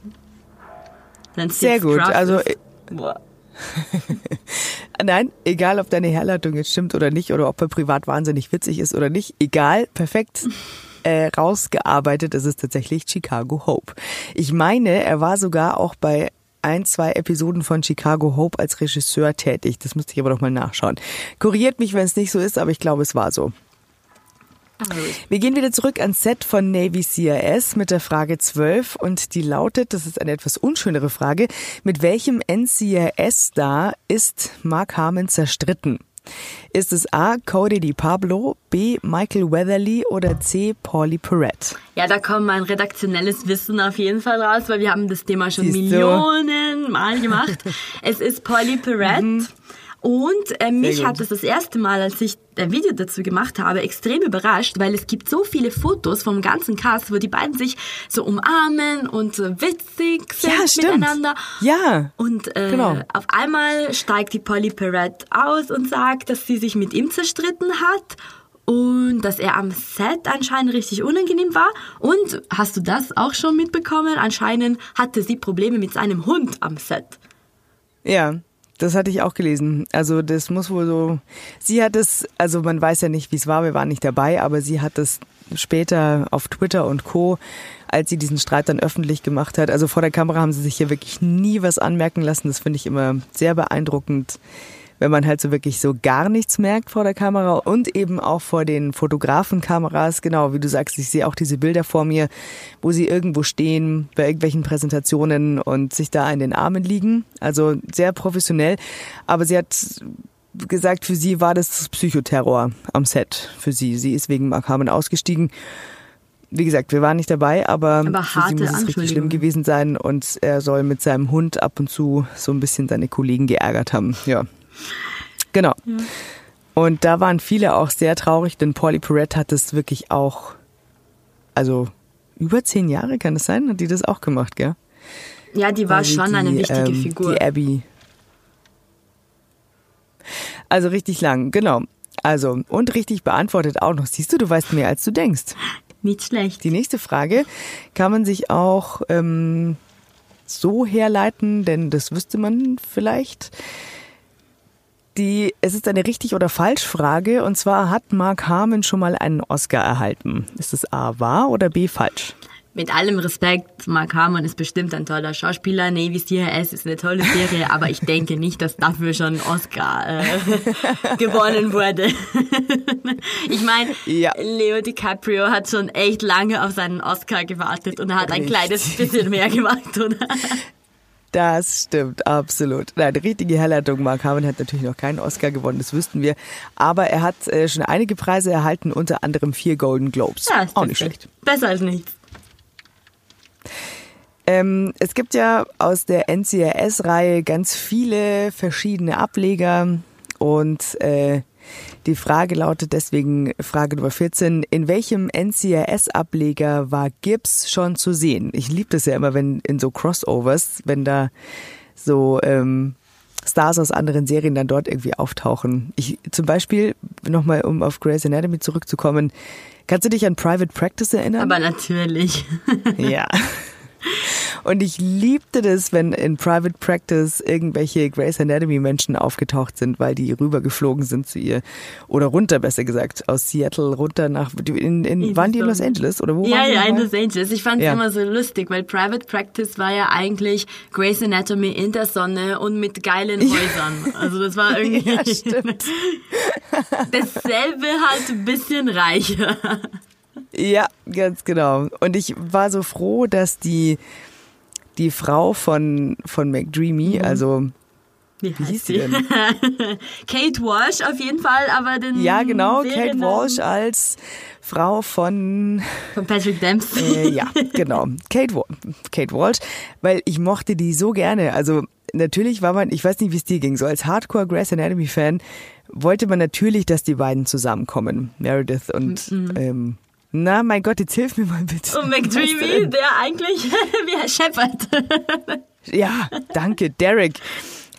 [1.48, 2.00] Sehr gut.
[2.00, 2.40] Also.
[5.02, 8.78] Nein, egal ob deine Herleitung jetzt stimmt oder nicht oder ob er privat wahnsinnig witzig
[8.78, 10.46] ist oder nicht, egal, perfekt
[11.02, 13.94] äh, rausgearbeitet, es ist tatsächlich Chicago Hope.
[14.34, 16.30] Ich meine, er war sogar auch bei
[16.62, 19.78] ein, zwei Episoden von Chicago Hope als Regisseur tätig.
[19.78, 20.96] Das müsste ich aber doch mal nachschauen.
[21.38, 23.52] Korrigiert mich, wenn es nicht so ist, aber ich glaube, es war so.
[25.28, 29.42] Wir gehen wieder zurück ans Set von Navy CIS mit der Frage 12 und die
[29.42, 31.48] lautet, das ist eine etwas unschönere Frage,
[31.82, 35.98] mit welchem NCIS-Star ist Mark Harmon zerstritten?
[36.72, 37.36] Ist es A.
[37.46, 38.98] Cody DiPablo, B.
[39.02, 40.74] Michael Weatherly oder C.
[40.82, 41.76] Paulie Perrette?
[41.94, 45.50] Ja, da kommt mein redaktionelles Wissen auf jeden Fall raus, weil wir haben das Thema
[45.50, 45.80] schon Siehst du?
[45.96, 47.58] Millionen Mal gemacht.
[48.02, 49.46] es ist Polly Perrette.
[50.06, 53.80] Und äh, mich hat es das erste Mal, als ich ein Video dazu gemacht habe,
[53.80, 57.76] extrem überrascht, weil es gibt so viele Fotos vom ganzen Cast, wo die beiden sich
[58.08, 60.94] so umarmen und witzig sind Ja, stimmt.
[61.00, 61.34] miteinander.
[61.60, 63.00] Ja, Und äh, Genau.
[63.12, 67.72] auf einmal steigt die Polly Perrette aus und sagt, dass sie sich mit ihm zerstritten
[67.72, 68.16] hat
[68.64, 71.70] und dass er am Set anscheinend richtig unangenehm war.
[71.98, 74.16] Und hast du das auch schon mitbekommen?
[74.18, 77.18] Anscheinend hatte sie Probleme mit seinem Hund am Set.
[78.04, 78.36] Ja,
[78.78, 79.86] das hatte ich auch gelesen.
[79.92, 81.18] Also das muss wohl so.
[81.58, 84.42] Sie hat es, also man weiß ja nicht, wie es war, wir waren nicht dabei,
[84.42, 85.20] aber sie hat es
[85.54, 87.38] später auf Twitter und Co.,
[87.88, 89.70] als sie diesen Streit dann öffentlich gemacht hat.
[89.70, 92.48] Also vor der Kamera haben sie sich hier wirklich nie was anmerken lassen.
[92.48, 94.40] Das finde ich immer sehr beeindruckend,
[94.98, 98.40] wenn man halt so wirklich so gar nichts merkt vor der Kamera und eben auch
[98.40, 100.22] vor den Fotografenkameras.
[100.22, 102.28] Genau, wie du sagst, ich sehe auch diese Bilder vor mir,
[102.82, 107.24] wo sie irgendwo stehen bei irgendwelchen Präsentationen und sich da in den Armen liegen.
[107.40, 108.76] Also sehr professionell.
[109.26, 109.74] Aber sie hat
[110.68, 113.50] gesagt, für sie war das Psychoterror am Set.
[113.58, 113.98] Für sie.
[113.98, 115.50] Sie ist wegen Mark Harmon ausgestiegen.
[116.50, 119.64] Wie gesagt, wir waren nicht dabei, aber, Aber für sie muss es richtig schlimm gewesen
[119.64, 123.46] sein und er soll mit seinem Hund ab und zu so ein bisschen seine Kollegen
[123.48, 124.16] geärgert haben.
[124.26, 124.44] Ja.
[125.52, 125.74] Genau.
[126.74, 130.54] Und da waren viele auch sehr traurig, denn Paulie Perrette hat das wirklich auch,
[131.54, 131.88] also
[132.38, 134.74] über zehn Jahre kann es sein, hat die das auch gemacht, gell?
[135.54, 137.34] Ja, die war sie schon eine die, wichtige ähm, Figur.
[137.34, 137.82] Die Abby.
[140.68, 141.82] Also richtig lang, genau.
[142.22, 144.06] Also, und richtig beantwortet auch noch.
[144.06, 145.54] Siehst du, du weißt mehr, als du denkst.
[146.02, 146.64] Nicht schlecht.
[146.64, 147.44] Die nächste Frage
[147.94, 149.76] kann man sich auch ähm,
[150.44, 153.50] so herleiten, denn das wüsste man vielleicht.
[155.16, 157.42] Die, es ist eine richtig oder falsch Frage.
[157.44, 160.46] Und zwar hat Mark Harmon schon mal einen Oscar erhalten.
[160.58, 162.34] Ist es A wahr oder B falsch?
[162.74, 165.90] Mit allem Respekt, Mark Harmon ist bestimmt ein toller Schauspieler.
[165.90, 170.04] Navy's DHS ist eine tolle Serie, aber ich denke nicht, dass dafür schon ein Oscar
[170.06, 170.22] äh,
[171.16, 172.08] gewonnen wurde.
[173.48, 174.32] ich meine, Ja.
[174.36, 178.54] Leo DiCaprio hat schon echt lange auf seinen Oscar gewartet und er hat ein Richtig.
[178.54, 180.18] kleines bisschen mehr gemacht, oder?
[181.32, 182.92] Das stimmt, absolut.
[182.96, 184.02] Nein, die richtige Herleitung.
[184.02, 186.34] Mark Harmon hat natürlich noch keinen Oscar gewonnen, das wüssten wir.
[186.76, 190.48] Aber er hat äh, schon einige Preise erhalten, unter anderem vier Golden Globes.
[190.48, 191.28] Ja, ist Auch nicht schlecht.
[191.42, 192.14] Besser als nichts.
[194.46, 199.98] Ähm, es gibt ja aus der NCRS-Reihe ganz viele verschiedene Ableger
[200.38, 201.42] und äh,
[202.06, 208.50] die Frage lautet deswegen, Frage Nummer 14, in welchem NCRS-Ableger war Gibbs schon zu sehen?
[208.52, 211.30] Ich liebe das ja immer, wenn in so Crossovers, wenn da
[211.94, 212.94] so ähm,
[213.46, 215.92] Stars aus anderen Serien dann dort irgendwie auftauchen.
[215.96, 216.94] Ich, zum Beispiel,
[217.28, 219.32] nochmal um auf Grey's Anatomy zurückzukommen,
[219.86, 221.42] kannst du dich an Private Practice erinnern?
[221.42, 222.44] Aber natürlich.
[222.98, 223.26] Ja.
[224.64, 230.14] Und ich liebte das, wenn in Private Practice irgendwelche Grey's Anatomy Menschen aufgetaucht sind, weil
[230.14, 231.62] die rübergeflogen sind zu ihr.
[232.08, 236.20] Oder runter, besser gesagt, aus Seattle runter nach, in, in, waren die in Los Angeles
[236.22, 236.96] oder wo Ja, waren die ja, in?
[236.98, 237.50] Los Angeles.
[237.52, 237.92] Ich fand es Ja.
[237.92, 242.80] immer so lustig, weil Private Practice war ja eigentlich Grey's Anatomy in der Sonne und
[242.80, 244.14] mit geilen Häusern.
[244.18, 245.84] Also das war irgendwie Ja, stimmt.
[247.10, 249.56] dasselbe halt ein bisschen reicher.
[250.54, 251.88] Ja, ganz genau.
[252.00, 253.98] Und ich war so froh, dass die,
[254.98, 257.68] die Frau von, von McDreamy, also,
[258.40, 259.12] Wie, wie hieß sie denn?
[260.26, 264.16] Kate Walsh auf jeden Fall, aber den Ja, genau, Kate Walsh als
[264.60, 265.82] Frau von
[266.14, 267.02] von Patrick Dempsey.
[267.16, 268.06] Äh, ja, genau.
[268.30, 268.54] Kate,
[269.12, 269.58] Kate Walsh,
[270.02, 271.52] weil ich mochte die so gerne.
[271.52, 274.72] Also natürlich war man, ich weiß nicht, wie es dir ging, so als Hardcore Grey's
[274.72, 275.40] Anatomy Fan
[275.88, 279.98] wollte man natürlich, dass die beiden zusammenkommen, Meredith und ähm,
[280.42, 281.98] na, mein Gott, jetzt hilf mir mal bitte.
[281.98, 284.88] Und McDreamy, der eigentlich wie Shepard.
[285.84, 287.40] Ja, danke, Derek.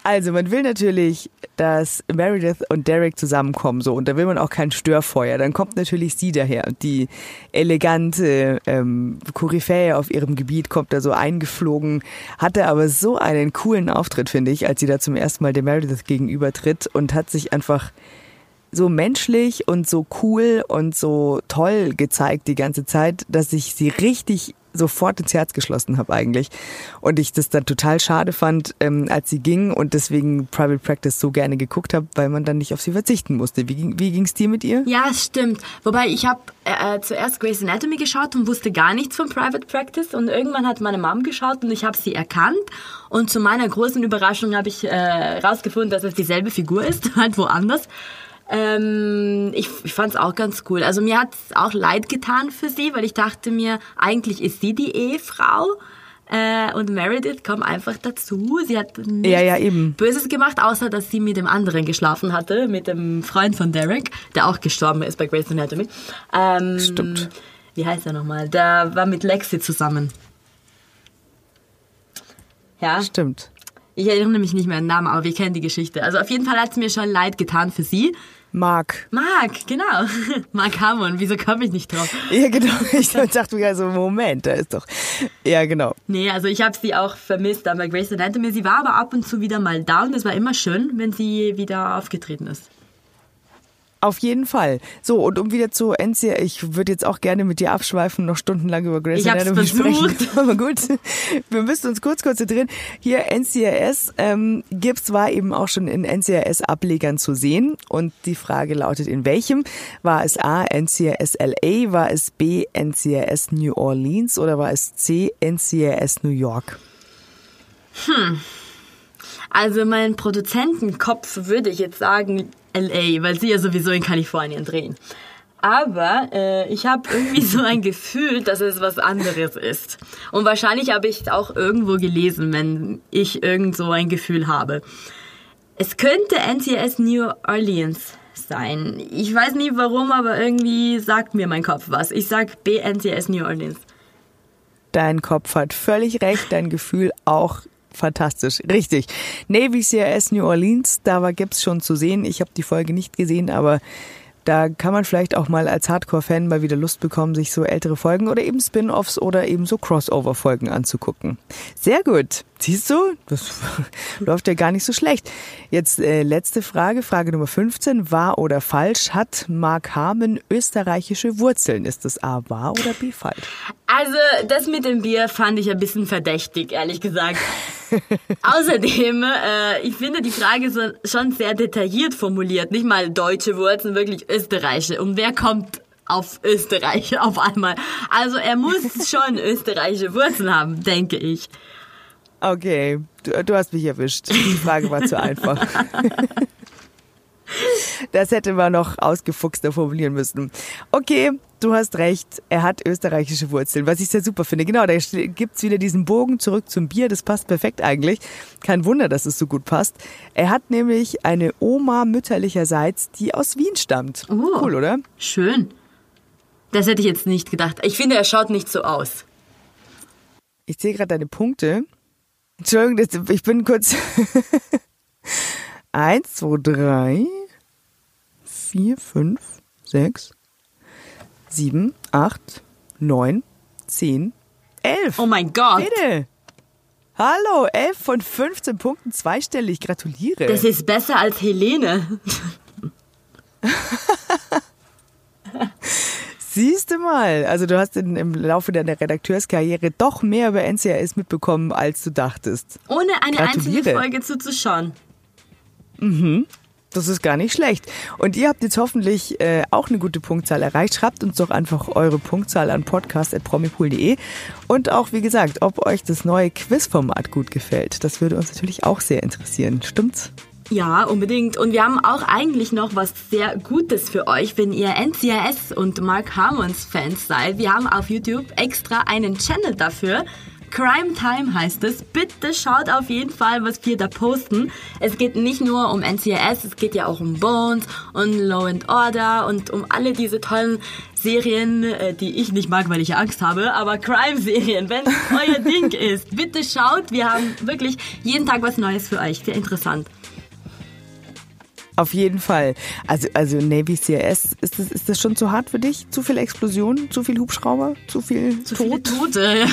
[0.04, 4.50] Also, man will natürlich, dass Meredith und Derek zusammenkommen, so, und da will man auch
[4.50, 5.38] kein Störfeuer.
[5.38, 7.10] Dann kommt natürlich sie daher, die
[7.52, 12.04] elegante ähm, Koryphäe auf ihrem Gebiet, kommt da so eingeflogen,
[12.38, 15.64] hatte aber so einen coolen Auftritt, finde ich, als sie da zum ersten Mal der
[15.64, 17.92] Meredith gegenübertritt und hat sich einfach
[18.78, 23.90] so menschlich und so cool und so toll gezeigt die ganze Zeit, dass ich sie
[23.90, 26.50] richtig sofort ins Herz geschlossen habe eigentlich.
[27.02, 31.20] Und ich das dann total schade fand, ähm, als sie ging und deswegen Private Practice
[31.20, 33.68] so gerne geguckt habe, weil man dann nicht auf sie verzichten musste.
[33.68, 34.84] Wie, ging- wie ging's dir mit ihr?
[34.86, 35.62] Ja, es stimmt.
[35.84, 40.14] Wobei ich habe äh, zuerst Grey's Anatomy geschaut und wusste gar nichts von Private Practice
[40.14, 42.58] und irgendwann hat meine Mom geschaut und ich habe sie erkannt
[43.10, 47.88] und zu meiner großen Überraschung habe ich äh, dass es dieselbe Figur ist, halt woanders.
[48.50, 50.84] Ähm, ich ich fand es auch ganz cool.
[50.84, 54.62] Also mir hat es auch leid getan für sie, weil ich dachte mir, eigentlich ist
[54.62, 55.66] sie die Ehefrau.
[56.30, 58.60] Äh, und Meredith kam einfach dazu.
[58.66, 59.70] Sie hat nichts Ja, ja.
[59.96, 64.12] Böses gemacht, außer dass sie mit dem anderen geschlafen hatte, mit dem Freund von Derek,
[64.36, 65.88] der auch gestorben ist bei Grey's Anatomy.
[66.34, 67.30] Ähm, Stimmt.
[67.76, 68.50] Wie heißt er nochmal?
[68.50, 70.12] Der war mit Lexi zusammen.
[72.82, 73.50] Ja, Stimmt.
[73.96, 76.04] ich erinnere mich nicht mehr an den Namen, aber wir kennen die Geschichte.
[76.04, 78.16] Also auf jeden Fall hat es mir schon leid getan für sie.
[78.58, 79.08] Mark.
[79.12, 79.86] Mark, genau.
[80.52, 82.10] Mark Harmon, wieso komme ich nicht drauf?
[82.32, 82.74] Ja, genau.
[82.98, 84.86] Ich dachte mir so, Moment, da ist doch.
[85.46, 85.94] Ja, genau.
[86.08, 88.52] Nee, also ich habe sie auch vermisst bei Grey's Anatomy.
[88.52, 91.12] Sie war aber ab und zu wieder mal da und es war immer schön, wenn
[91.12, 92.70] sie wieder aufgetreten ist.
[94.08, 94.80] Auf jeden Fall.
[95.02, 98.38] So, und um wieder zu NCR, ich würde jetzt auch gerne mit dir abschweifen, noch
[98.38, 100.10] stundenlang über Grey's Ich Anatomy sprechen.
[100.10, 100.38] versucht.
[100.38, 100.80] Aber gut,
[101.50, 102.70] wir müssen uns kurz konzentrieren.
[103.02, 107.76] Hier NCRS, ähm, Gibbs war eben auch schon in NCRS-Ablegern zu sehen.
[107.90, 109.66] Und die Frage lautet, in welchem?
[110.04, 115.34] War es A, NCRS LA, war es B, NCRS New Orleans oder war es C,
[115.42, 116.80] NCRS New York?
[119.50, 124.96] Also mein Produzentenkopf würde ich jetzt sagen LA, weil sie ja sowieso in Kalifornien drehen.
[125.60, 129.98] Aber äh, ich habe irgendwie so ein Gefühl, dass es was anderes ist.
[130.32, 134.82] Und wahrscheinlich habe ich es auch irgendwo gelesen, wenn ich irgend so ein Gefühl habe.
[135.76, 139.02] Es könnte NCS New Orleans sein.
[139.12, 142.12] Ich weiß nie warum, aber irgendwie sagt mir mein Kopf was.
[142.12, 143.78] Ich sag B NCS New Orleans.
[144.92, 147.62] Dein Kopf hat völlig recht, dein Gefühl auch
[147.98, 148.62] fantastisch.
[148.72, 149.08] Richtig.
[149.48, 152.24] Navy CRS New Orleans, da war Gibbs schon zu sehen.
[152.26, 153.80] Ich habe die Folge nicht gesehen, aber
[154.48, 157.98] da kann man vielleicht auch mal als Hardcore-Fan mal wieder Lust bekommen, sich so ältere
[157.98, 161.38] Folgen oder eben Spin-offs oder eben so Crossover-Folgen anzugucken.
[161.76, 162.46] Sehr gut.
[162.60, 163.62] Siehst du, das
[164.20, 165.30] läuft ja gar nicht so schlecht.
[165.70, 168.12] Jetzt äh, letzte Frage, Frage Nummer 15.
[168.12, 169.12] Wahr oder falsch?
[169.12, 171.86] Hat Mark Harmon österreichische Wurzeln?
[171.86, 173.44] Ist das A wahr oder B falsch?
[173.86, 177.40] Also, das mit dem Bier fand ich ein bisschen verdächtig, ehrlich gesagt.
[178.42, 182.72] Außerdem, äh, ich finde die Frage so, schon sehr detailliert formuliert.
[182.72, 185.02] Nicht mal deutsche Wurzeln, wirklich österreichische.
[185.02, 187.76] Und wer kommt auf Österreich auf einmal?
[188.10, 191.50] Also, er muss schon österreichische Wurzeln haben, denke ich.
[192.40, 194.30] Okay, du, du hast mich erwischt.
[194.30, 195.66] Die Frage war zu einfach.
[198.12, 200.52] Das hätte man noch ausgefuchster formulieren müssen.
[200.92, 202.42] Okay, du hast recht.
[202.50, 204.66] Er hat österreichische Wurzeln, was ich sehr super finde.
[204.66, 207.08] Genau, da gibt's wieder diesen Bogen zurück zum Bier.
[207.08, 208.20] Das passt perfekt eigentlich.
[208.62, 209.96] Kein Wunder, dass es so gut passt.
[210.34, 214.26] Er hat nämlich eine Oma mütterlicherseits, die aus Wien stammt.
[214.30, 214.98] Oh, cool, oder?
[215.18, 215.70] Schön.
[216.72, 217.80] Das hätte ich jetzt nicht gedacht.
[217.84, 219.26] Ich finde, er schaut nicht so aus.
[220.66, 221.84] Ich sehe gerade deine Punkte.
[222.58, 223.96] Entschuldigung, ich bin kurz.
[225.92, 227.26] Eins, zwei, drei,
[228.44, 229.40] vier, fünf,
[229.84, 230.32] sechs,
[231.50, 232.64] sieben, acht,
[233.00, 233.44] neun,
[233.86, 234.34] zehn,
[234.82, 235.20] elf.
[235.20, 235.84] Oh mein Gott.
[235.84, 236.28] Bitte.
[237.16, 239.80] Hallo, elf von 15 Punkten zweistellig.
[239.80, 240.46] Gratuliere.
[240.46, 242.20] Das ist besser als Helene.
[246.58, 251.16] Siehst du mal, also du hast in, im Laufe deiner Redakteurskarriere doch mehr über NCRS
[251.16, 252.80] mitbekommen, als du dachtest.
[252.88, 253.78] Ohne eine Gratuliere.
[253.78, 254.94] einzige Folge zuzuschauen.
[256.92, 257.86] Das ist gar nicht schlecht.
[258.18, 260.96] Und ihr habt jetzt hoffentlich äh, auch eine gute Punktzahl erreicht.
[260.96, 264.18] Schreibt uns doch einfach eure Punktzahl an podcast.promipool.de.
[264.66, 268.04] Und auch, wie gesagt, ob euch das neue Quizformat gut gefällt.
[268.04, 269.84] Das würde uns natürlich auch sehr interessieren.
[269.84, 270.32] Stimmt's?
[270.70, 271.56] Ja, unbedingt.
[271.56, 276.02] Und wir haben auch eigentlich noch was sehr Gutes für euch, wenn ihr NCIS und
[276.02, 277.58] Mark Harmons Fans seid.
[277.58, 280.26] Wir haben auf YouTube extra einen Channel dafür.
[280.70, 282.04] Crime Time heißt es.
[282.04, 284.70] Bitte schaut auf jeden Fall, was wir da posten.
[285.00, 288.90] Es geht nicht nur um NCIS, es geht ja auch um Bones und Law and
[288.90, 290.80] Order und um alle diese tollen
[291.16, 295.60] Serien, äh, die ich nicht mag, weil ich Angst habe, aber Crime-Serien, wenn es euer
[295.60, 296.36] Ding ist.
[296.36, 299.40] Bitte schaut, wir haben wirklich jeden Tag was Neues für euch.
[299.40, 300.08] Sehr interessant.
[301.98, 302.76] Auf jeden Fall.
[303.08, 306.08] Also, also Navy CRS, ist das, ist das schon zu hart für dich?
[306.12, 307.10] Zu viel Explosion?
[307.10, 307.96] Zu viel Hubschrauber?
[308.08, 308.86] Zu viel Zu Tod?
[308.86, 309.66] viele Tote.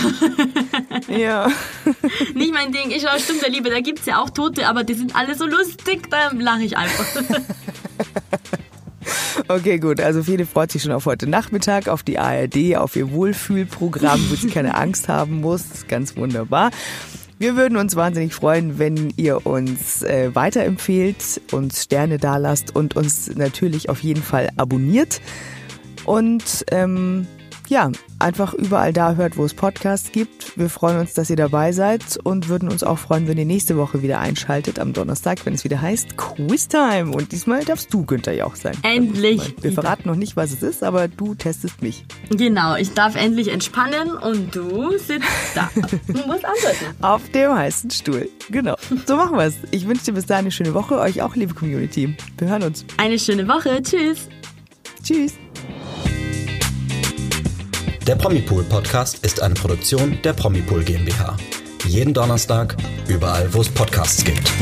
[1.09, 1.49] Ja.
[2.35, 2.91] Nicht mein Ding.
[2.91, 5.47] Ich schaue Stimmt der Liebe, da gibt's ja auch Tote, aber die sind alle so
[5.47, 7.05] lustig, da lache ich einfach.
[9.49, 10.01] Okay, gut.
[10.01, 14.35] Also viele freut sich schon auf heute Nachmittag, auf die ARD, auf ihr Wohlfühlprogramm, wo
[14.37, 15.87] sie keine Angst haben muss.
[15.87, 16.71] Ganz wunderbar.
[17.39, 23.35] Wir würden uns wahnsinnig freuen, wenn ihr uns äh, weiterempfehlt, uns Sterne dalasst und uns
[23.35, 25.21] natürlich auf jeden Fall abonniert.
[26.05, 27.27] Und ähm,
[27.69, 30.59] ja, einfach überall da hört, wo es Podcasts gibt.
[30.59, 33.77] Wir freuen uns, dass ihr dabei seid und würden uns auch freuen, wenn ihr nächste
[33.77, 37.15] Woche wieder einschaltet am Donnerstag, wenn es wieder heißt Quiztime.
[37.15, 38.77] Und diesmal darfst du, Günther, ja auch sein.
[38.83, 39.55] Endlich.
[39.61, 42.05] Wir verraten noch nicht, was es ist, aber du testest mich.
[42.31, 46.85] Genau, ich darf endlich entspannen und du sitzt da und musst antworten.
[47.03, 48.29] Auf dem heißen Stuhl.
[48.51, 48.77] Genau.
[49.07, 49.55] So machen wir es.
[49.71, 50.99] Ich wünsche dir bis dahin eine schöne Woche.
[50.99, 52.17] Euch auch, liebe Community.
[52.39, 52.85] Wir hören uns.
[52.97, 53.83] Eine schöne Woche.
[53.83, 54.29] Tschüss.
[55.03, 55.35] Tschüss.
[58.07, 61.39] Der Promipool Podcast ist eine Produktion der Promipool GmbH.
[61.87, 62.77] Jeden Donnerstag,
[63.09, 64.53] überall, wo es Podcasts gibt.